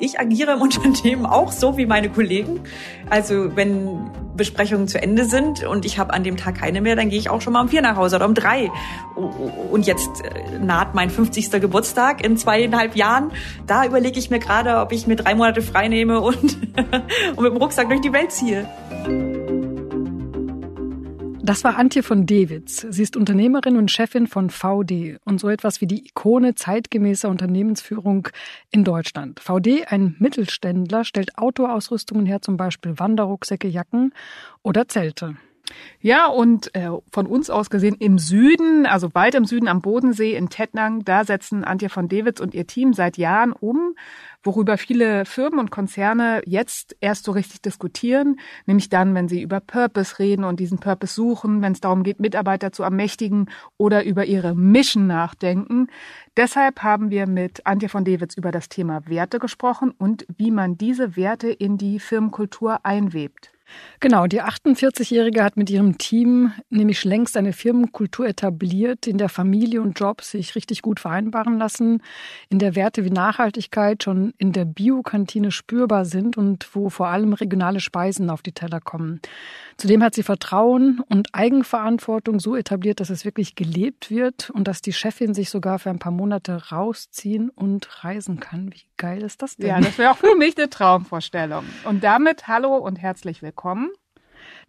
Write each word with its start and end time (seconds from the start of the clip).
Ich 0.00 0.20
agiere 0.20 0.52
im 0.52 0.60
Unternehmen 0.62 1.26
auch 1.26 1.52
so 1.52 1.76
wie 1.76 1.86
meine 1.86 2.08
Kollegen. 2.08 2.60
Also 3.10 3.56
wenn 3.56 4.10
Besprechungen 4.36 4.86
zu 4.86 5.02
Ende 5.02 5.24
sind 5.24 5.64
und 5.64 5.84
ich 5.84 5.98
habe 5.98 6.12
an 6.12 6.22
dem 6.22 6.36
Tag 6.36 6.56
keine 6.56 6.80
mehr, 6.80 6.96
dann 6.96 7.10
gehe 7.10 7.18
ich 7.18 7.28
auch 7.28 7.40
schon 7.40 7.52
mal 7.52 7.62
um 7.62 7.68
vier 7.68 7.82
nach 7.82 7.96
Hause 7.96 8.16
oder 8.16 8.26
um 8.26 8.34
drei. 8.34 8.70
Und 9.70 9.86
jetzt 9.86 10.24
äh, 10.24 10.58
naht 10.58 10.94
mein 10.94 11.10
50. 11.10 11.50
Geburtstag 11.60 12.24
in 12.24 12.36
zweieinhalb 12.36 12.94
Jahren. 12.94 13.32
Da 13.66 13.84
überlege 13.84 14.18
ich 14.18 14.30
mir 14.30 14.38
gerade, 14.38 14.78
ob 14.78 14.92
ich 14.92 15.06
mir 15.06 15.16
drei 15.16 15.34
Monate 15.34 15.62
frei 15.62 15.88
nehme 15.88 16.20
und, 16.20 16.36
und 17.36 17.40
mit 17.40 17.52
dem 17.52 17.56
Rucksack 17.56 17.88
durch 17.88 18.00
die 18.00 18.12
Welt 18.12 18.30
ziehe. 18.32 18.68
Das 21.48 21.64
war 21.64 21.78
Antje 21.78 22.02
von 22.02 22.26
Dewitz. 22.26 22.86
Sie 22.90 23.02
ist 23.02 23.16
Unternehmerin 23.16 23.78
und 23.78 23.90
Chefin 23.90 24.26
von 24.26 24.50
VD 24.50 25.16
und 25.24 25.40
so 25.40 25.48
etwas 25.48 25.80
wie 25.80 25.86
die 25.86 26.06
Ikone 26.06 26.54
zeitgemäßer 26.54 27.30
Unternehmensführung 27.30 28.28
in 28.70 28.84
Deutschland. 28.84 29.40
VD, 29.40 29.86
ein 29.86 30.14
Mittelständler, 30.18 31.04
stellt 31.04 31.38
Outdoor-Ausrüstungen 31.38 32.26
her, 32.26 32.42
zum 32.42 32.58
Beispiel 32.58 32.98
Wanderrucksäcke, 32.98 33.66
Jacken 33.66 34.12
oder 34.62 34.88
Zelte. 34.88 35.36
Ja, 36.00 36.26
und 36.26 36.74
äh, 36.74 36.90
von 37.10 37.26
uns 37.26 37.48
aus 37.48 37.70
gesehen 37.70 37.96
im 37.98 38.18
Süden, 38.18 38.84
also 38.84 39.14
weit 39.14 39.34
im 39.34 39.46
Süden 39.46 39.68
am 39.68 39.80
Bodensee 39.80 40.34
in 40.34 40.50
Tettnang, 40.50 41.04
da 41.04 41.24
setzen 41.24 41.64
Antje 41.64 41.88
von 41.88 42.08
Dewitz 42.08 42.40
und 42.40 42.54
ihr 42.54 42.66
Team 42.66 42.92
seit 42.92 43.16
Jahren 43.16 43.52
um, 43.52 43.94
worüber 44.42 44.78
viele 44.78 45.24
Firmen 45.24 45.58
und 45.58 45.70
Konzerne 45.70 46.42
jetzt 46.46 46.96
erst 47.00 47.24
so 47.24 47.32
richtig 47.32 47.62
diskutieren, 47.62 48.38
nämlich 48.66 48.88
dann, 48.88 49.14
wenn 49.14 49.28
sie 49.28 49.42
über 49.42 49.60
Purpose 49.60 50.18
reden 50.18 50.44
und 50.44 50.60
diesen 50.60 50.78
Purpose 50.78 51.14
suchen, 51.14 51.60
wenn 51.62 51.72
es 51.72 51.80
darum 51.80 52.02
geht, 52.02 52.20
Mitarbeiter 52.20 52.72
zu 52.72 52.82
ermächtigen 52.82 53.50
oder 53.76 54.04
über 54.04 54.24
ihre 54.26 54.54
Mission 54.54 55.06
nachdenken. 55.06 55.88
Deshalb 56.36 56.82
haben 56.82 57.10
wir 57.10 57.26
mit 57.26 57.66
Antje 57.66 57.88
von 57.88 58.04
Dewitz 58.04 58.36
über 58.36 58.52
das 58.52 58.68
Thema 58.68 59.06
Werte 59.06 59.38
gesprochen 59.38 59.92
und 59.96 60.26
wie 60.36 60.50
man 60.50 60.78
diese 60.78 61.16
Werte 61.16 61.50
in 61.50 61.76
die 61.78 61.98
Firmenkultur 61.98 62.84
einwebt. 62.84 63.52
Genau, 64.00 64.26
die 64.26 64.42
48-Jährige 64.42 65.42
hat 65.42 65.56
mit 65.56 65.70
ihrem 65.70 65.98
Team 65.98 66.52
nämlich 66.70 67.04
längst 67.04 67.36
eine 67.36 67.52
Firmenkultur 67.52 68.28
etabliert, 68.28 69.06
in 69.08 69.18
der 69.18 69.28
Familie 69.28 69.82
und 69.82 69.98
Job 69.98 70.22
sich 70.22 70.54
richtig 70.54 70.82
gut 70.82 71.00
vereinbaren 71.00 71.58
lassen, 71.58 72.02
in 72.48 72.60
der 72.60 72.76
Werte 72.76 73.04
wie 73.04 73.10
Nachhaltigkeit 73.10 74.04
schon 74.04 74.34
in 74.38 74.52
der 74.52 74.64
Biokantine 74.64 75.50
spürbar 75.50 76.04
sind 76.04 76.36
und 76.36 76.68
wo 76.74 76.90
vor 76.90 77.08
allem 77.08 77.32
regionale 77.32 77.80
Speisen 77.80 78.30
auf 78.30 78.40
die 78.40 78.52
Teller 78.52 78.80
kommen. 78.80 79.20
Zudem 79.76 80.02
hat 80.02 80.14
sie 80.14 80.22
Vertrauen 80.22 81.00
und 81.08 81.28
Eigenverantwortung 81.32 82.38
so 82.38 82.54
etabliert, 82.56 83.00
dass 83.00 83.10
es 83.10 83.24
wirklich 83.24 83.56
gelebt 83.56 84.10
wird 84.10 84.50
und 84.50 84.68
dass 84.68 84.80
die 84.80 84.92
Chefin 84.92 85.34
sich 85.34 85.50
sogar 85.50 85.78
für 85.80 85.90
ein 85.90 85.98
paar 85.98 86.12
Monate 86.12 86.70
rausziehen 86.70 87.50
und 87.50 88.04
reisen 88.04 88.38
kann. 88.38 88.72
Wie 88.72 88.82
geil 88.96 89.22
ist 89.22 89.42
das 89.42 89.56
denn? 89.56 89.68
Ja, 89.68 89.80
das 89.80 89.98
wäre 89.98 90.12
auch 90.12 90.16
für 90.16 90.36
mich 90.36 90.56
eine 90.56 90.70
Traumvorstellung. 90.70 91.64
Und 91.84 92.04
damit 92.04 92.46
hallo 92.46 92.76
und 92.76 92.96
herzlich 92.96 93.42
willkommen. 93.42 93.57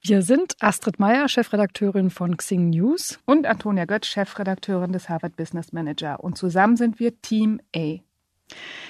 Wir 0.02 0.22
sind 0.22 0.56
Astrid 0.59 1.00
Meyer, 1.00 1.28
Chefredakteurin 1.28 2.09
von 2.09 2.38
Xing 2.38 2.70
News. 2.70 3.20
Und 3.26 3.46
Antonia 3.46 3.86
Götz, 3.86 4.08
Chefredakteurin 4.08 4.94
des 4.94 5.09
Harvard 5.09 5.36
Business 5.36 5.73
Manager. 5.73 6.23
Und 6.23 6.38
zusammen 6.38 6.78
sind 6.78 7.00
wir 7.00 7.22
Team 7.22 7.59
A. 7.76 8.00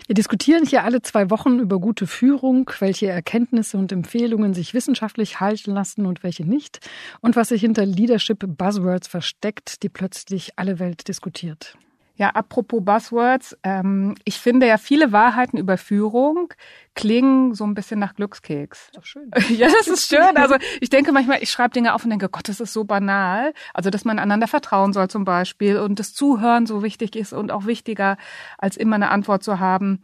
Wir 0.08 0.16
diskutieren 0.16 0.66
hier 0.66 0.84
alle 0.84 1.02
zwei 1.02 1.30
Wochen 1.30 1.60
über 1.60 1.80
gute 1.80 2.08
Führung, 2.08 2.72
welche 2.80 3.08
Erkenntnisse 3.08 3.78
und 3.78 3.92
Empfehlungen 3.92 4.54
sich 4.54 4.74
wissenschaftlich 4.74 5.40
halten 5.40 5.72
lassen 5.72 6.06
und 6.06 6.24
welche 6.24 6.46
nicht 6.46 6.80
und 7.22 7.36
was 7.36 7.50
sich 7.50 7.62
hinter 7.62 7.86
Leadership 7.86 8.40
Buzzwords 8.40 9.08
versteckt, 9.08 9.84
die 9.84 9.90
plötzlich 9.90 10.58
alle 10.58 10.80
Welt 10.80 11.08
diskutiert. 11.08 11.78
Ja, 12.20 12.32
apropos 12.32 12.84
Buzzwords, 12.84 13.58
ähm, 13.64 14.14
ich 14.26 14.40
finde 14.40 14.68
ja 14.68 14.78
viele 14.78 15.14
Wahrheiten 15.14 15.58
über 15.58 15.78
Führung 15.78 16.54
klingen 16.94 17.56
so 17.56 17.64
ein 17.64 17.76
bisschen 17.76 17.98
nach 17.98 18.14
Glückskeks. 18.14 18.92
Ist 18.94 19.08
schön. 19.08 19.32
ja, 19.58 19.70
das 19.70 19.88
ist 19.88 20.10
schön. 20.10 20.36
Also 20.36 20.56
ich 20.82 20.90
denke 20.90 21.14
manchmal, 21.14 21.42
ich 21.42 21.50
schreibe 21.50 21.70
Dinge 21.70 21.94
auf 21.94 22.04
und 22.04 22.10
denke, 22.10 22.28
Gott, 22.28 22.50
das 22.50 22.60
ist 22.60 22.74
so 22.74 22.84
banal. 22.84 23.54
Also 23.74 23.90
dass 23.90 24.04
man 24.04 24.20
einander 24.20 24.48
vertrauen 24.48 24.92
soll 24.92 25.08
zum 25.08 25.24
Beispiel 25.24 25.78
und 25.78 25.98
das 25.98 26.14
Zuhören 26.14 26.66
so 26.66 26.84
wichtig 26.84 27.16
ist 27.16 27.32
und 27.32 27.54
auch 27.54 27.66
wichtiger, 27.66 28.18
als 28.58 28.76
immer 28.76 28.98
eine 28.98 29.12
Antwort 29.12 29.42
zu 29.42 29.62
haben. 29.62 30.02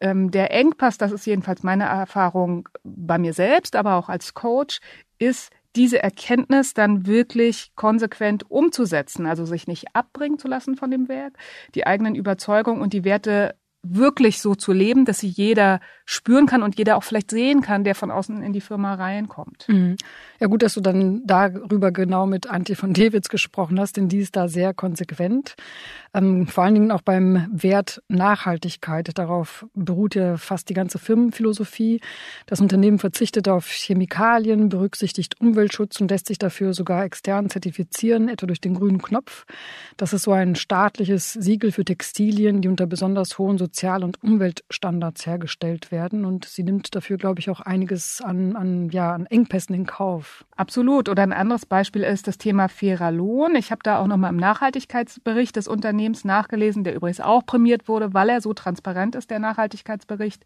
Ähm, 0.00 0.30
der 0.30 0.52
Engpass, 0.52 0.98
das 0.98 1.10
ist 1.10 1.26
jedenfalls 1.26 1.64
meine 1.64 1.86
Erfahrung 1.86 2.68
bei 2.84 3.18
mir 3.18 3.32
selbst, 3.32 3.74
aber 3.74 3.96
auch 3.96 4.08
als 4.08 4.34
Coach, 4.34 4.78
ist 5.18 5.50
diese 5.76 6.02
Erkenntnis 6.02 6.74
dann 6.74 7.06
wirklich 7.06 7.72
konsequent 7.76 8.50
umzusetzen, 8.50 9.26
also 9.26 9.44
sich 9.44 9.66
nicht 9.66 9.94
abbringen 9.94 10.38
zu 10.38 10.48
lassen 10.48 10.76
von 10.76 10.90
dem 10.90 11.08
Werk, 11.08 11.34
die 11.74 11.86
eigenen 11.86 12.14
Überzeugungen 12.14 12.80
und 12.80 12.92
die 12.92 13.04
Werte 13.04 13.54
wirklich 13.88 14.40
so 14.40 14.54
zu 14.54 14.72
leben, 14.72 15.04
dass 15.04 15.20
sie 15.20 15.28
jeder 15.28 15.80
spüren 16.04 16.46
kann 16.46 16.62
und 16.62 16.78
jeder 16.78 16.96
auch 16.96 17.02
vielleicht 17.02 17.30
sehen 17.30 17.62
kann, 17.62 17.82
der 17.82 17.94
von 17.96 18.10
außen 18.12 18.42
in 18.42 18.52
die 18.52 18.60
Firma 18.60 18.94
reinkommt. 18.94 19.66
Mhm. 19.68 19.96
Ja, 20.38 20.46
gut, 20.46 20.62
dass 20.62 20.74
du 20.74 20.80
dann 20.80 21.22
darüber 21.26 21.90
genau 21.90 22.26
mit 22.26 22.48
Antje 22.48 22.76
von 22.76 22.92
Dewitz 22.92 23.28
gesprochen 23.28 23.80
hast, 23.80 23.96
denn 23.96 24.08
die 24.08 24.18
ist 24.18 24.36
da 24.36 24.48
sehr 24.48 24.72
konsequent. 24.72 25.56
Ähm, 26.14 26.46
vor 26.46 26.64
allen 26.64 26.74
Dingen 26.74 26.90
auch 26.92 27.02
beim 27.02 27.48
Wert 27.50 28.02
Nachhaltigkeit. 28.08 29.10
Darauf 29.18 29.66
beruht 29.74 30.14
ja 30.14 30.36
fast 30.36 30.68
die 30.68 30.74
ganze 30.74 30.98
Firmenphilosophie. 30.98 32.00
Das 32.46 32.60
Unternehmen 32.60 32.98
verzichtet 32.98 33.48
auf 33.48 33.68
Chemikalien, 33.68 34.68
berücksichtigt 34.68 35.40
Umweltschutz 35.40 36.00
und 36.00 36.10
lässt 36.10 36.28
sich 36.28 36.38
dafür 36.38 36.72
sogar 36.72 37.04
extern 37.04 37.50
zertifizieren, 37.50 38.28
etwa 38.28 38.46
durch 38.46 38.60
den 38.60 38.74
grünen 38.74 39.02
Knopf. 39.02 39.44
Das 39.96 40.12
ist 40.12 40.22
so 40.22 40.32
ein 40.32 40.54
staatliches 40.54 41.32
Siegel 41.32 41.72
für 41.72 41.84
Textilien, 41.84 42.60
die 42.60 42.68
unter 42.68 42.86
besonders 42.86 43.38
hohen 43.38 43.58
Sozial- 43.76 44.04
und 44.04 44.22
Umweltstandards 44.22 45.26
hergestellt 45.26 45.90
werden. 45.92 46.24
Und 46.24 46.46
sie 46.46 46.62
nimmt 46.62 46.94
dafür, 46.94 47.18
glaube 47.18 47.40
ich, 47.40 47.50
auch 47.50 47.60
einiges 47.60 48.22
an, 48.22 48.56
an, 48.56 48.88
ja, 48.90 49.12
an 49.12 49.26
Engpässen 49.26 49.74
in 49.74 49.86
Kauf. 49.86 50.44
Absolut. 50.56 51.08
Oder 51.08 51.22
ein 51.22 51.32
anderes 51.32 51.66
Beispiel 51.66 52.02
ist 52.02 52.26
das 52.26 52.38
Thema 52.38 52.68
fairer 52.68 53.10
Lohn. 53.10 53.54
Ich 53.54 53.70
habe 53.70 53.80
da 53.82 53.98
auch 53.98 54.06
nochmal 54.06 54.30
im 54.30 54.38
Nachhaltigkeitsbericht 54.38 55.56
des 55.56 55.68
Unternehmens 55.68 55.96
Unternehmens 55.96 56.24
nachgelesen, 56.24 56.84
der 56.84 56.94
übrigens 56.94 57.20
auch 57.20 57.44
prämiert 57.44 57.88
wurde, 57.88 58.14
weil 58.14 58.28
er 58.28 58.40
so 58.40 58.54
transparent 58.54 59.14
ist, 59.14 59.30
der 59.30 59.38
Nachhaltigkeitsbericht. 59.38 60.44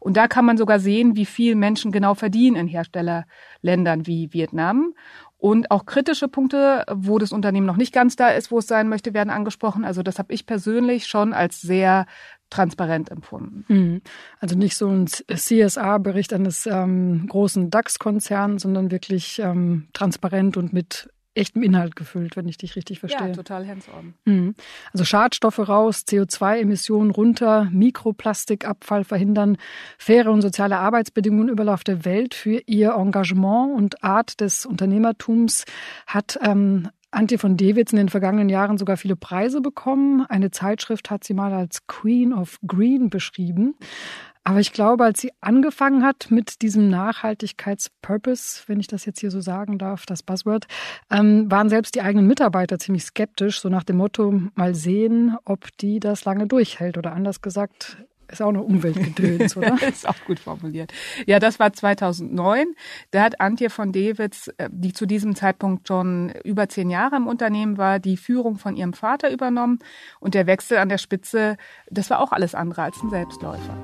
Und 0.00 0.16
da 0.16 0.28
kann 0.28 0.44
man 0.44 0.56
sogar 0.56 0.80
sehen, 0.80 1.16
wie 1.16 1.26
viel 1.26 1.54
Menschen 1.54 1.92
genau 1.92 2.14
verdienen 2.14 2.56
in 2.56 2.66
Herstellerländern 2.66 4.06
wie 4.06 4.32
Vietnam. 4.32 4.94
Und 5.42 5.72
auch 5.72 5.86
kritische 5.86 6.28
Punkte, 6.28 6.84
wo 6.88 7.18
das 7.18 7.32
Unternehmen 7.32 7.66
noch 7.66 7.76
nicht 7.76 7.92
ganz 7.92 8.14
da 8.14 8.28
ist, 8.28 8.52
wo 8.52 8.58
es 8.58 8.68
sein 8.68 8.88
möchte, 8.88 9.12
werden 9.12 9.28
angesprochen. 9.28 9.84
Also 9.84 10.04
das 10.04 10.20
habe 10.20 10.32
ich 10.32 10.46
persönlich 10.46 11.08
schon 11.08 11.32
als 11.32 11.60
sehr 11.60 12.06
transparent 12.48 13.10
empfunden. 13.10 13.64
Mhm. 13.66 14.02
Also 14.38 14.56
nicht 14.56 14.76
so 14.76 14.88
ein 14.88 15.08
CSA-Bericht 15.08 16.32
eines 16.32 16.66
ähm, 16.66 17.26
großen 17.28 17.70
DAX-Konzerns, 17.70 18.62
sondern 18.62 18.92
wirklich 18.92 19.40
ähm, 19.40 19.88
transparent 19.92 20.56
und 20.56 20.72
mit 20.72 21.10
echtem 21.34 21.62
Inhalt 21.62 21.96
gefüllt, 21.96 22.36
wenn 22.36 22.46
ich 22.46 22.58
dich 22.58 22.76
richtig 22.76 23.00
verstehe. 23.00 23.28
Ja, 23.28 23.32
total 23.32 23.66
hands-on. 23.66 24.14
Mhm. 24.24 24.54
Also 24.92 25.04
Schadstoffe 25.04 25.68
raus, 25.68 26.04
CO2-Emissionen 26.06 27.10
runter, 27.10 27.68
Mikroplastikabfall 27.70 29.04
verhindern, 29.04 29.56
faire 29.98 30.30
und 30.30 30.42
soziale 30.42 30.78
Arbeitsbedingungen 30.78 31.48
überall 31.48 31.70
auf 31.70 31.84
der 31.84 32.04
Welt. 32.04 32.34
Für 32.34 32.60
ihr 32.66 32.92
Engagement 32.92 33.76
und 33.76 34.04
Art 34.04 34.40
des 34.40 34.66
Unternehmertums 34.66 35.64
hat 36.06 36.38
ähm, 36.42 36.88
Antje 37.12 37.38
von 37.38 37.58
Dewitz 37.58 37.92
in 37.92 37.98
den 37.98 38.08
vergangenen 38.08 38.48
Jahren 38.48 38.78
sogar 38.78 38.96
viele 38.96 39.16
Preise 39.16 39.60
bekommen. 39.60 40.24
Eine 40.28 40.50
Zeitschrift 40.50 41.10
hat 41.10 41.24
sie 41.24 41.34
mal 41.34 41.52
als 41.52 41.86
Queen 41.86 42.32
of 42.32 42.58
Green 42.66 43.10
beschrieben. 43.10 43.74
Aber 44.44 44.58
ich 44.58 44.72
glaube, 44.72 45.04
als 45.04 45.20
sie 45.20 45.32
angefangen 45.40 46.02
hat 46.02 46.30
mit 46.30 46.62
diesem 46.62 46.88
Nachhaltigkeitspurpose, 46.90 48.64
wenn 48.66 48.80
ich 48.80 48.88
das 48.88 49.04
jetzt 49.04 49.20
hier 49.20 49.30
so 49.30 49.40
sagen 49.40 49.78
darf, 49.78 50.04
das 50.04 50.24
Buzzword, 50.24 50.66
ähm, 51.10 51.48
waren 51.50 51.68
selbst 51.68 51.94
die 51.94 52.02
eigenen 52.02 52.26
Mitarbeiter 52.26 52.78
ziemlich 52.78 53.04
skeptisch, 53.04 53.60
so 53.60 53.68
nach 53.68 53.84
dem 53.84 53.98
Motto, 53.98 54.32
mal 54.54 54.74
sehen, 54.74 55.36
ob 55.44 55.68
die 55.78 56.00
das 56.00 56.24
lange 56.24 56.48
durchhält. 56.48 56.98
Oder 56.98 57.12
anders 57.12 57.40
gesagt, 57.40 57.98
ist 58.32 58.42
auch 58.42 58.48
eine 58.48 58.62
Umweltgedöns, 58.62 59.56
oder? 59.56 59.76
ist 59.88 60.08
auch 60.08 60.24
gut 60.26 60.40
formuliert. 60.40 60.92
Ja, 61.26 61.38
das 61.38 61.60
war 61.60 61.72
2009. 61.72 62.74
Da 63.10 63.22
hat 63.22 63.40
Antje 63.40 63.70
von 63.70 63.92
Dewitz, 63.92 64.50
äh, 64.56 64.68
die 64.72 64.92
zu 64.92 65.06
diesem 65.06 65.36
Zeitpunkt 65.36 65.86
schon 65.86 66.32
über 66.42 66.68
zehn 66.68 66.90
Jahre 66.90 67.16
im 67.16 67.28
Unternehmen 67.28 67.78
war, 67.78 68.00
die 68.00 68.16
Führung 68.16 68.58
von 68.58 68.74
ihrem 68.74 68.94
Vater 68.94 69.30
übernommen. 69.30 69.78
Und 70.18 70.34
der 70.34 70.46
Wechsel 70.46 70.78
an 70.78 70.88
der 70.88 70.98
Spitze, 70.98 71.56
das 71.90 72.10
war 72.10 72.20
auch 72.20 72.32
alles 72.32 72.54
andere 72.54 72.82
als 72.82 73.00
ein 73.02 73.10
Selbstläufer. 73.10 73.76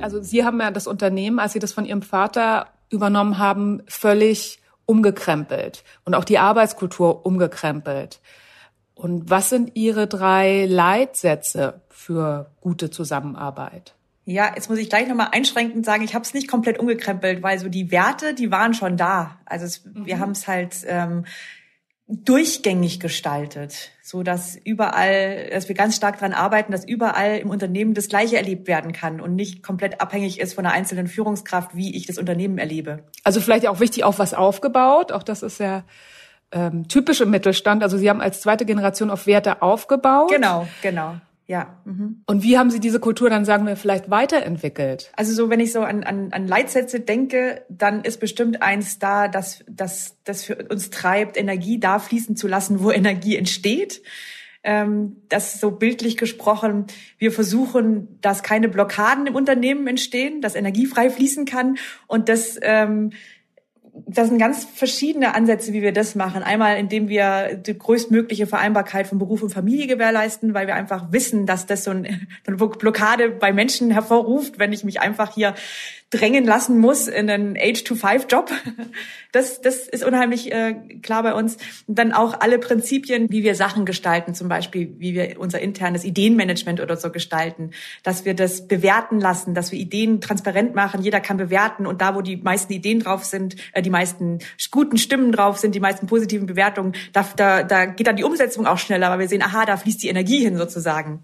Also 0.00 0.22
Sie 0.22 0.44
haben 0.44 0.60
ja 0.60 0.70
das 0.70 0.86
Unternehmen, 0.86 1.38
als 1.38 1.52
Sie 1.52 1.58
das 1.58 1.72
von 1.72 1.84
Ihrem 1.84 2.02
Vater 2.02 2.68
übernommen 2.88 3.38
haben, 3.38 3.82
völlig 3.86 4.60
umgekrempelt 4.86 5.84
und 6.04 6.14
auch 6.14 6.24
die 6.24 6.38
Arbeitskultur 6.38 7.24
umgekrempelt. 7.24 8.20
Und 8.94 9.30
was 9.30 9.48
sind 9.48 9.76
Ihre 9.76 10.06
drei 10.06 10.66
Leitsätze 10.66 11.80
für 11.88 12.50
gute 12.60 12.90
Zusammenarbeit? 12.90 13.94
Ja, 14.24 14.52
jetzt 14.54 14.68
muss 14.68 14.78
ich 14.78 14.88
gleich 14.90 15.08
nochmal 15.08 15.28
einschränkend 15.32 15.84
sagen, 15.84 16.02
ich 16.02 16.14
habe 16.14 16.24
es 16.24 16.34
nicht 16.34 16.48
komplett 16.48 16.78
umgekrempelt, 16.78 17.42
weil 17.42 17.58
so 17.58 17.68
die 17.68 17.90
Werte, 17.90 18.34
die 18.34 18.50
waren 18.50 18.74
schon 18.74 18.96
da. 18.96 19.38
Also 19.46 19.64
es, 19.64 19.84
mhm. 19.84 20.06
wir 20.06 20.18
haben 20.18 20.32
es 20.32 20.46
halt 20.46 20.84
ähm, 20.86 21.24
durchgängig 22.10 22.98
gestaltet, 22.98 23.92
so 24.02 24.22
dass 24.22 24.56
überall, 24.56 25.48
dass 25.50 25.68
wir 25.68 25.76
ganz 25.76 25.96
stark 25.96 26.18
daran 26.18 26.32
arbeiten, 26.32 26.72
dass 26.72 26.84
überall 26.84 27.38
im 27.38 27.50
Unternehmen 27.50 27.94
das 27.94 28.08
Gleiche 28.08 28.36
erlebt 28.36 28.66
werden 28.66 28.92
kann 28.92 29.20
und 29.20 29.36
nicht 29.36 29.62
komplett 29.62 30.00
abhängig 30.00 30.40
ist 30.40 30.54
von 30.54 30.66
einer 30.66 30.74
einzelnen 30.74 31.06
Führungskraft, 31.06 31.76
wie 31.76 31.96
ich 31.96 32.06
das 32.06 32.18
Unternehmen 32.18 32.58
erlebe. 32.58 33.04
Also 33.22 33.40
vielleicht 33.40 33.66
auch 33.68 33.80
wichtig, 33.80 34.04
auf 34.04 34.18
was 34.18 34.34
aufgebaut. 34.34 35.12
Auch 35.12 35.22
das 35.22 35.42
ist 35.42 35.60
ja 35.60 35.84
ähm, 36.52 36.88
typisch 36.88 37.20
im 37.20 37.30
Mittelstand. 37.30 37.82
Also 37.82 37.96
Sie 37.96 38.10
haben 38.10 38.20
als 38.20 38.40
zweite 38.40 38.66
Generation 38.66 39.10
auf 39.10 39.26
Werte 39.26 39.62
aufgebaut. 39.62 40.30
Genau, 40.30 40.66
genau. 40.82 41.16
Ja. 41.50 41.80
Mhm. 41.84 42.22
Und 42.26 42.44
wie 42.44 42.56
haben 42.58 42.70
Sie 42.70 42.78
diese 42.78 43.00
Kultur 43.00 43.28
dann, 43.28 43.44
sagen 43.44 43.66
wir, 43.66 43.74
vielleicht 43.74 44.08
weiterentwickelt? 44.08 45.10
Also 45.16 45.32
so, 45.32 45.50
wenn 45.50 45.58
ich 45.58 45.72
so 45.72 45.80
an, 45.80 46.04
an, 46.04 46.32
an 46.32 46.46
Leitsätze 46.46 47.00
denke, 47.00 47.64
dann 47.68 48.04
ist 48.04 48.20
bestimmt 48.20 48.62
eins 48.62 49.00
da, 49.00 49.26
dass 49.26 49.64
das 49.68 50.16
das 50.22 50.44
für 50.44 50.54
uns 50.70 50.90
treibt, 50.90 51.36
Energie 51.36 51.80
da 51.80 51.98
fließen 51.98 52.36
zu 52.36 52.46
lassen, 52.46 52.84
wo 52.84 52.92
Energie 52.92 53.34
entsteht. 53.34 54.00
Ähm, 54.62 55.16
das 55.28 55.58
so 55.58 55.72
bildlich 55.72 56.16
gesprochen, 56.16 56.86
wir 57.18 57.32
versuchen, 57.32 58.20
dass 58.20 58.44
keine 58.44 58.68
Blockaden 58.68 59.26
im 59.26 59.34
Unternehmen 59.34 59.88
entstehen, 59.88 60.42
dass 60.42 60.54
Energie 60.54 60.86
frei 60.86 61.10
fließen 61.10 61.46
kann 61.46 61.78
und 62.06 62.28
dass 62.28 62.60
ähm, 62.62 63.10
das 64.06 64.28
sind 64.28 64.38
ganz 64.38 64.64
verschiedene 64.64 65.34
Ansätze, 65.34 65.72
wie 65.72 65.82
wir 65.82 65.92
das 65.92 66.14
machen. 66.14 66.42
Einmal, 66.42 66.78
indem 66.78 67.08
wir 67.08 67.54
die 67.54 67.76
größtmögliche 67.76 68.46
Vereinbarkeit 68.46 69.06
von 69.06 69.18
Beruf 69.18 69.42
und 69.42 69.50
Familie 69.50 69.86
gewährleisten, 69.86 70.54
weil 70.54 70.66
wir 70.66 70.74
einfach 70.74 71.12
wissen, 71.12 71.46
dass 71.46 71.66
das 71.66 71.84
so 71.84 71.90
eine 71.90 72.20
Blockade 72.46 73.30
bei 73.30 73.52
Menschen 73.52 73.90
hervorruft, 73.90 74.58
wenn 74.58 74.72
ich 74.72 74.84
mich 74.84 75.00
einfach 75.00 75.34
hier 75.34 75.54
drängen 76.10 76.44
lassen 76.44 76.78
muss 76.78 77.06
in 77.06 77.30
einen 77.30 77.56
Age-to-Five-Job. 77.56 78.50
Das, 79.32 79.60
das 79.60 79.86
ist 79.86 80.02
unheimlich 80.02 80.50
äh, 80.50 80.74
klar 81.02 81.22
bei 81.22 81.34
uns. 81.34 81.56
Und 81.86 81.96
dann 81.96 82.12
auch 82.12 82.40
alle 82.40 82.58
Prinzipien, 82.58 83.30
wie 83.30 83.44
wir 83.44 83.54
Sachen 83.54 83.86
gestalten, 83.86 84.34
zum 84.34 84.48
Beispiel, 84.48 84.92
wie 84.98 85.14
wir 85.14 85.38
unser 85.38 85.60
internes 85.60 86.02
Ideenmanagement 86.02 86.80
oder 86.80 86.96
so 86.96 87.12
gestalten, 87.12 87.70
dass 88.02 88.24
wir 88.24 88.34
das 88.34 88.66
bewerten 88.66 89.20
lassen, 89.20 89.54
dass 89.54 89.70
wir 89.70 89.78
Ideen 89.78 90.20
transparent 90.20 90.74
machen. 90.74 91.00
Jeder 91.00 91.20
kann 91.20 91.36
bewerten 91.36 91.86
und 91.86 92.00
da, 92.00 92.16
wo 92.16 92.22
die 92.22 92.38
meisten 92.38 92.72
Ideen 92.72 92.98
drauf 92.98 93.24
sind, 93.24 93.54
äh, 93.72 93.82
die 93.82 93.89
meisten 93.90 94.38
guten 94.70 94.98
Stimmen 94.98 95.32
drauf 95.32 95.58
sind, 95.58 95.74
die 95.74 95.80
meisten 95.80 96.06
positiven 96.06 96.46
Bewertungen, 96.46 96.94
da, 97.12 97.26
da, 97.36 97.62
da 97.62 97.86
geht 97.86 98.06
dann 98.06 98.16
die 98.16 98.24
Umsetzung 98.24 98.66
auch 98.66 98.78
schneller, 98.78 99.10
weil 99.10 99.18
wir 99.18 99.28
sehen, 99.28 99.42
aha, 99.42 99.64
da 99.64 99.76
fließt 99.76 100.02
die 100.02 100.08
Energie 100.08 100.40
hin 100.40 100.56
sozusagen. 100.56 101.22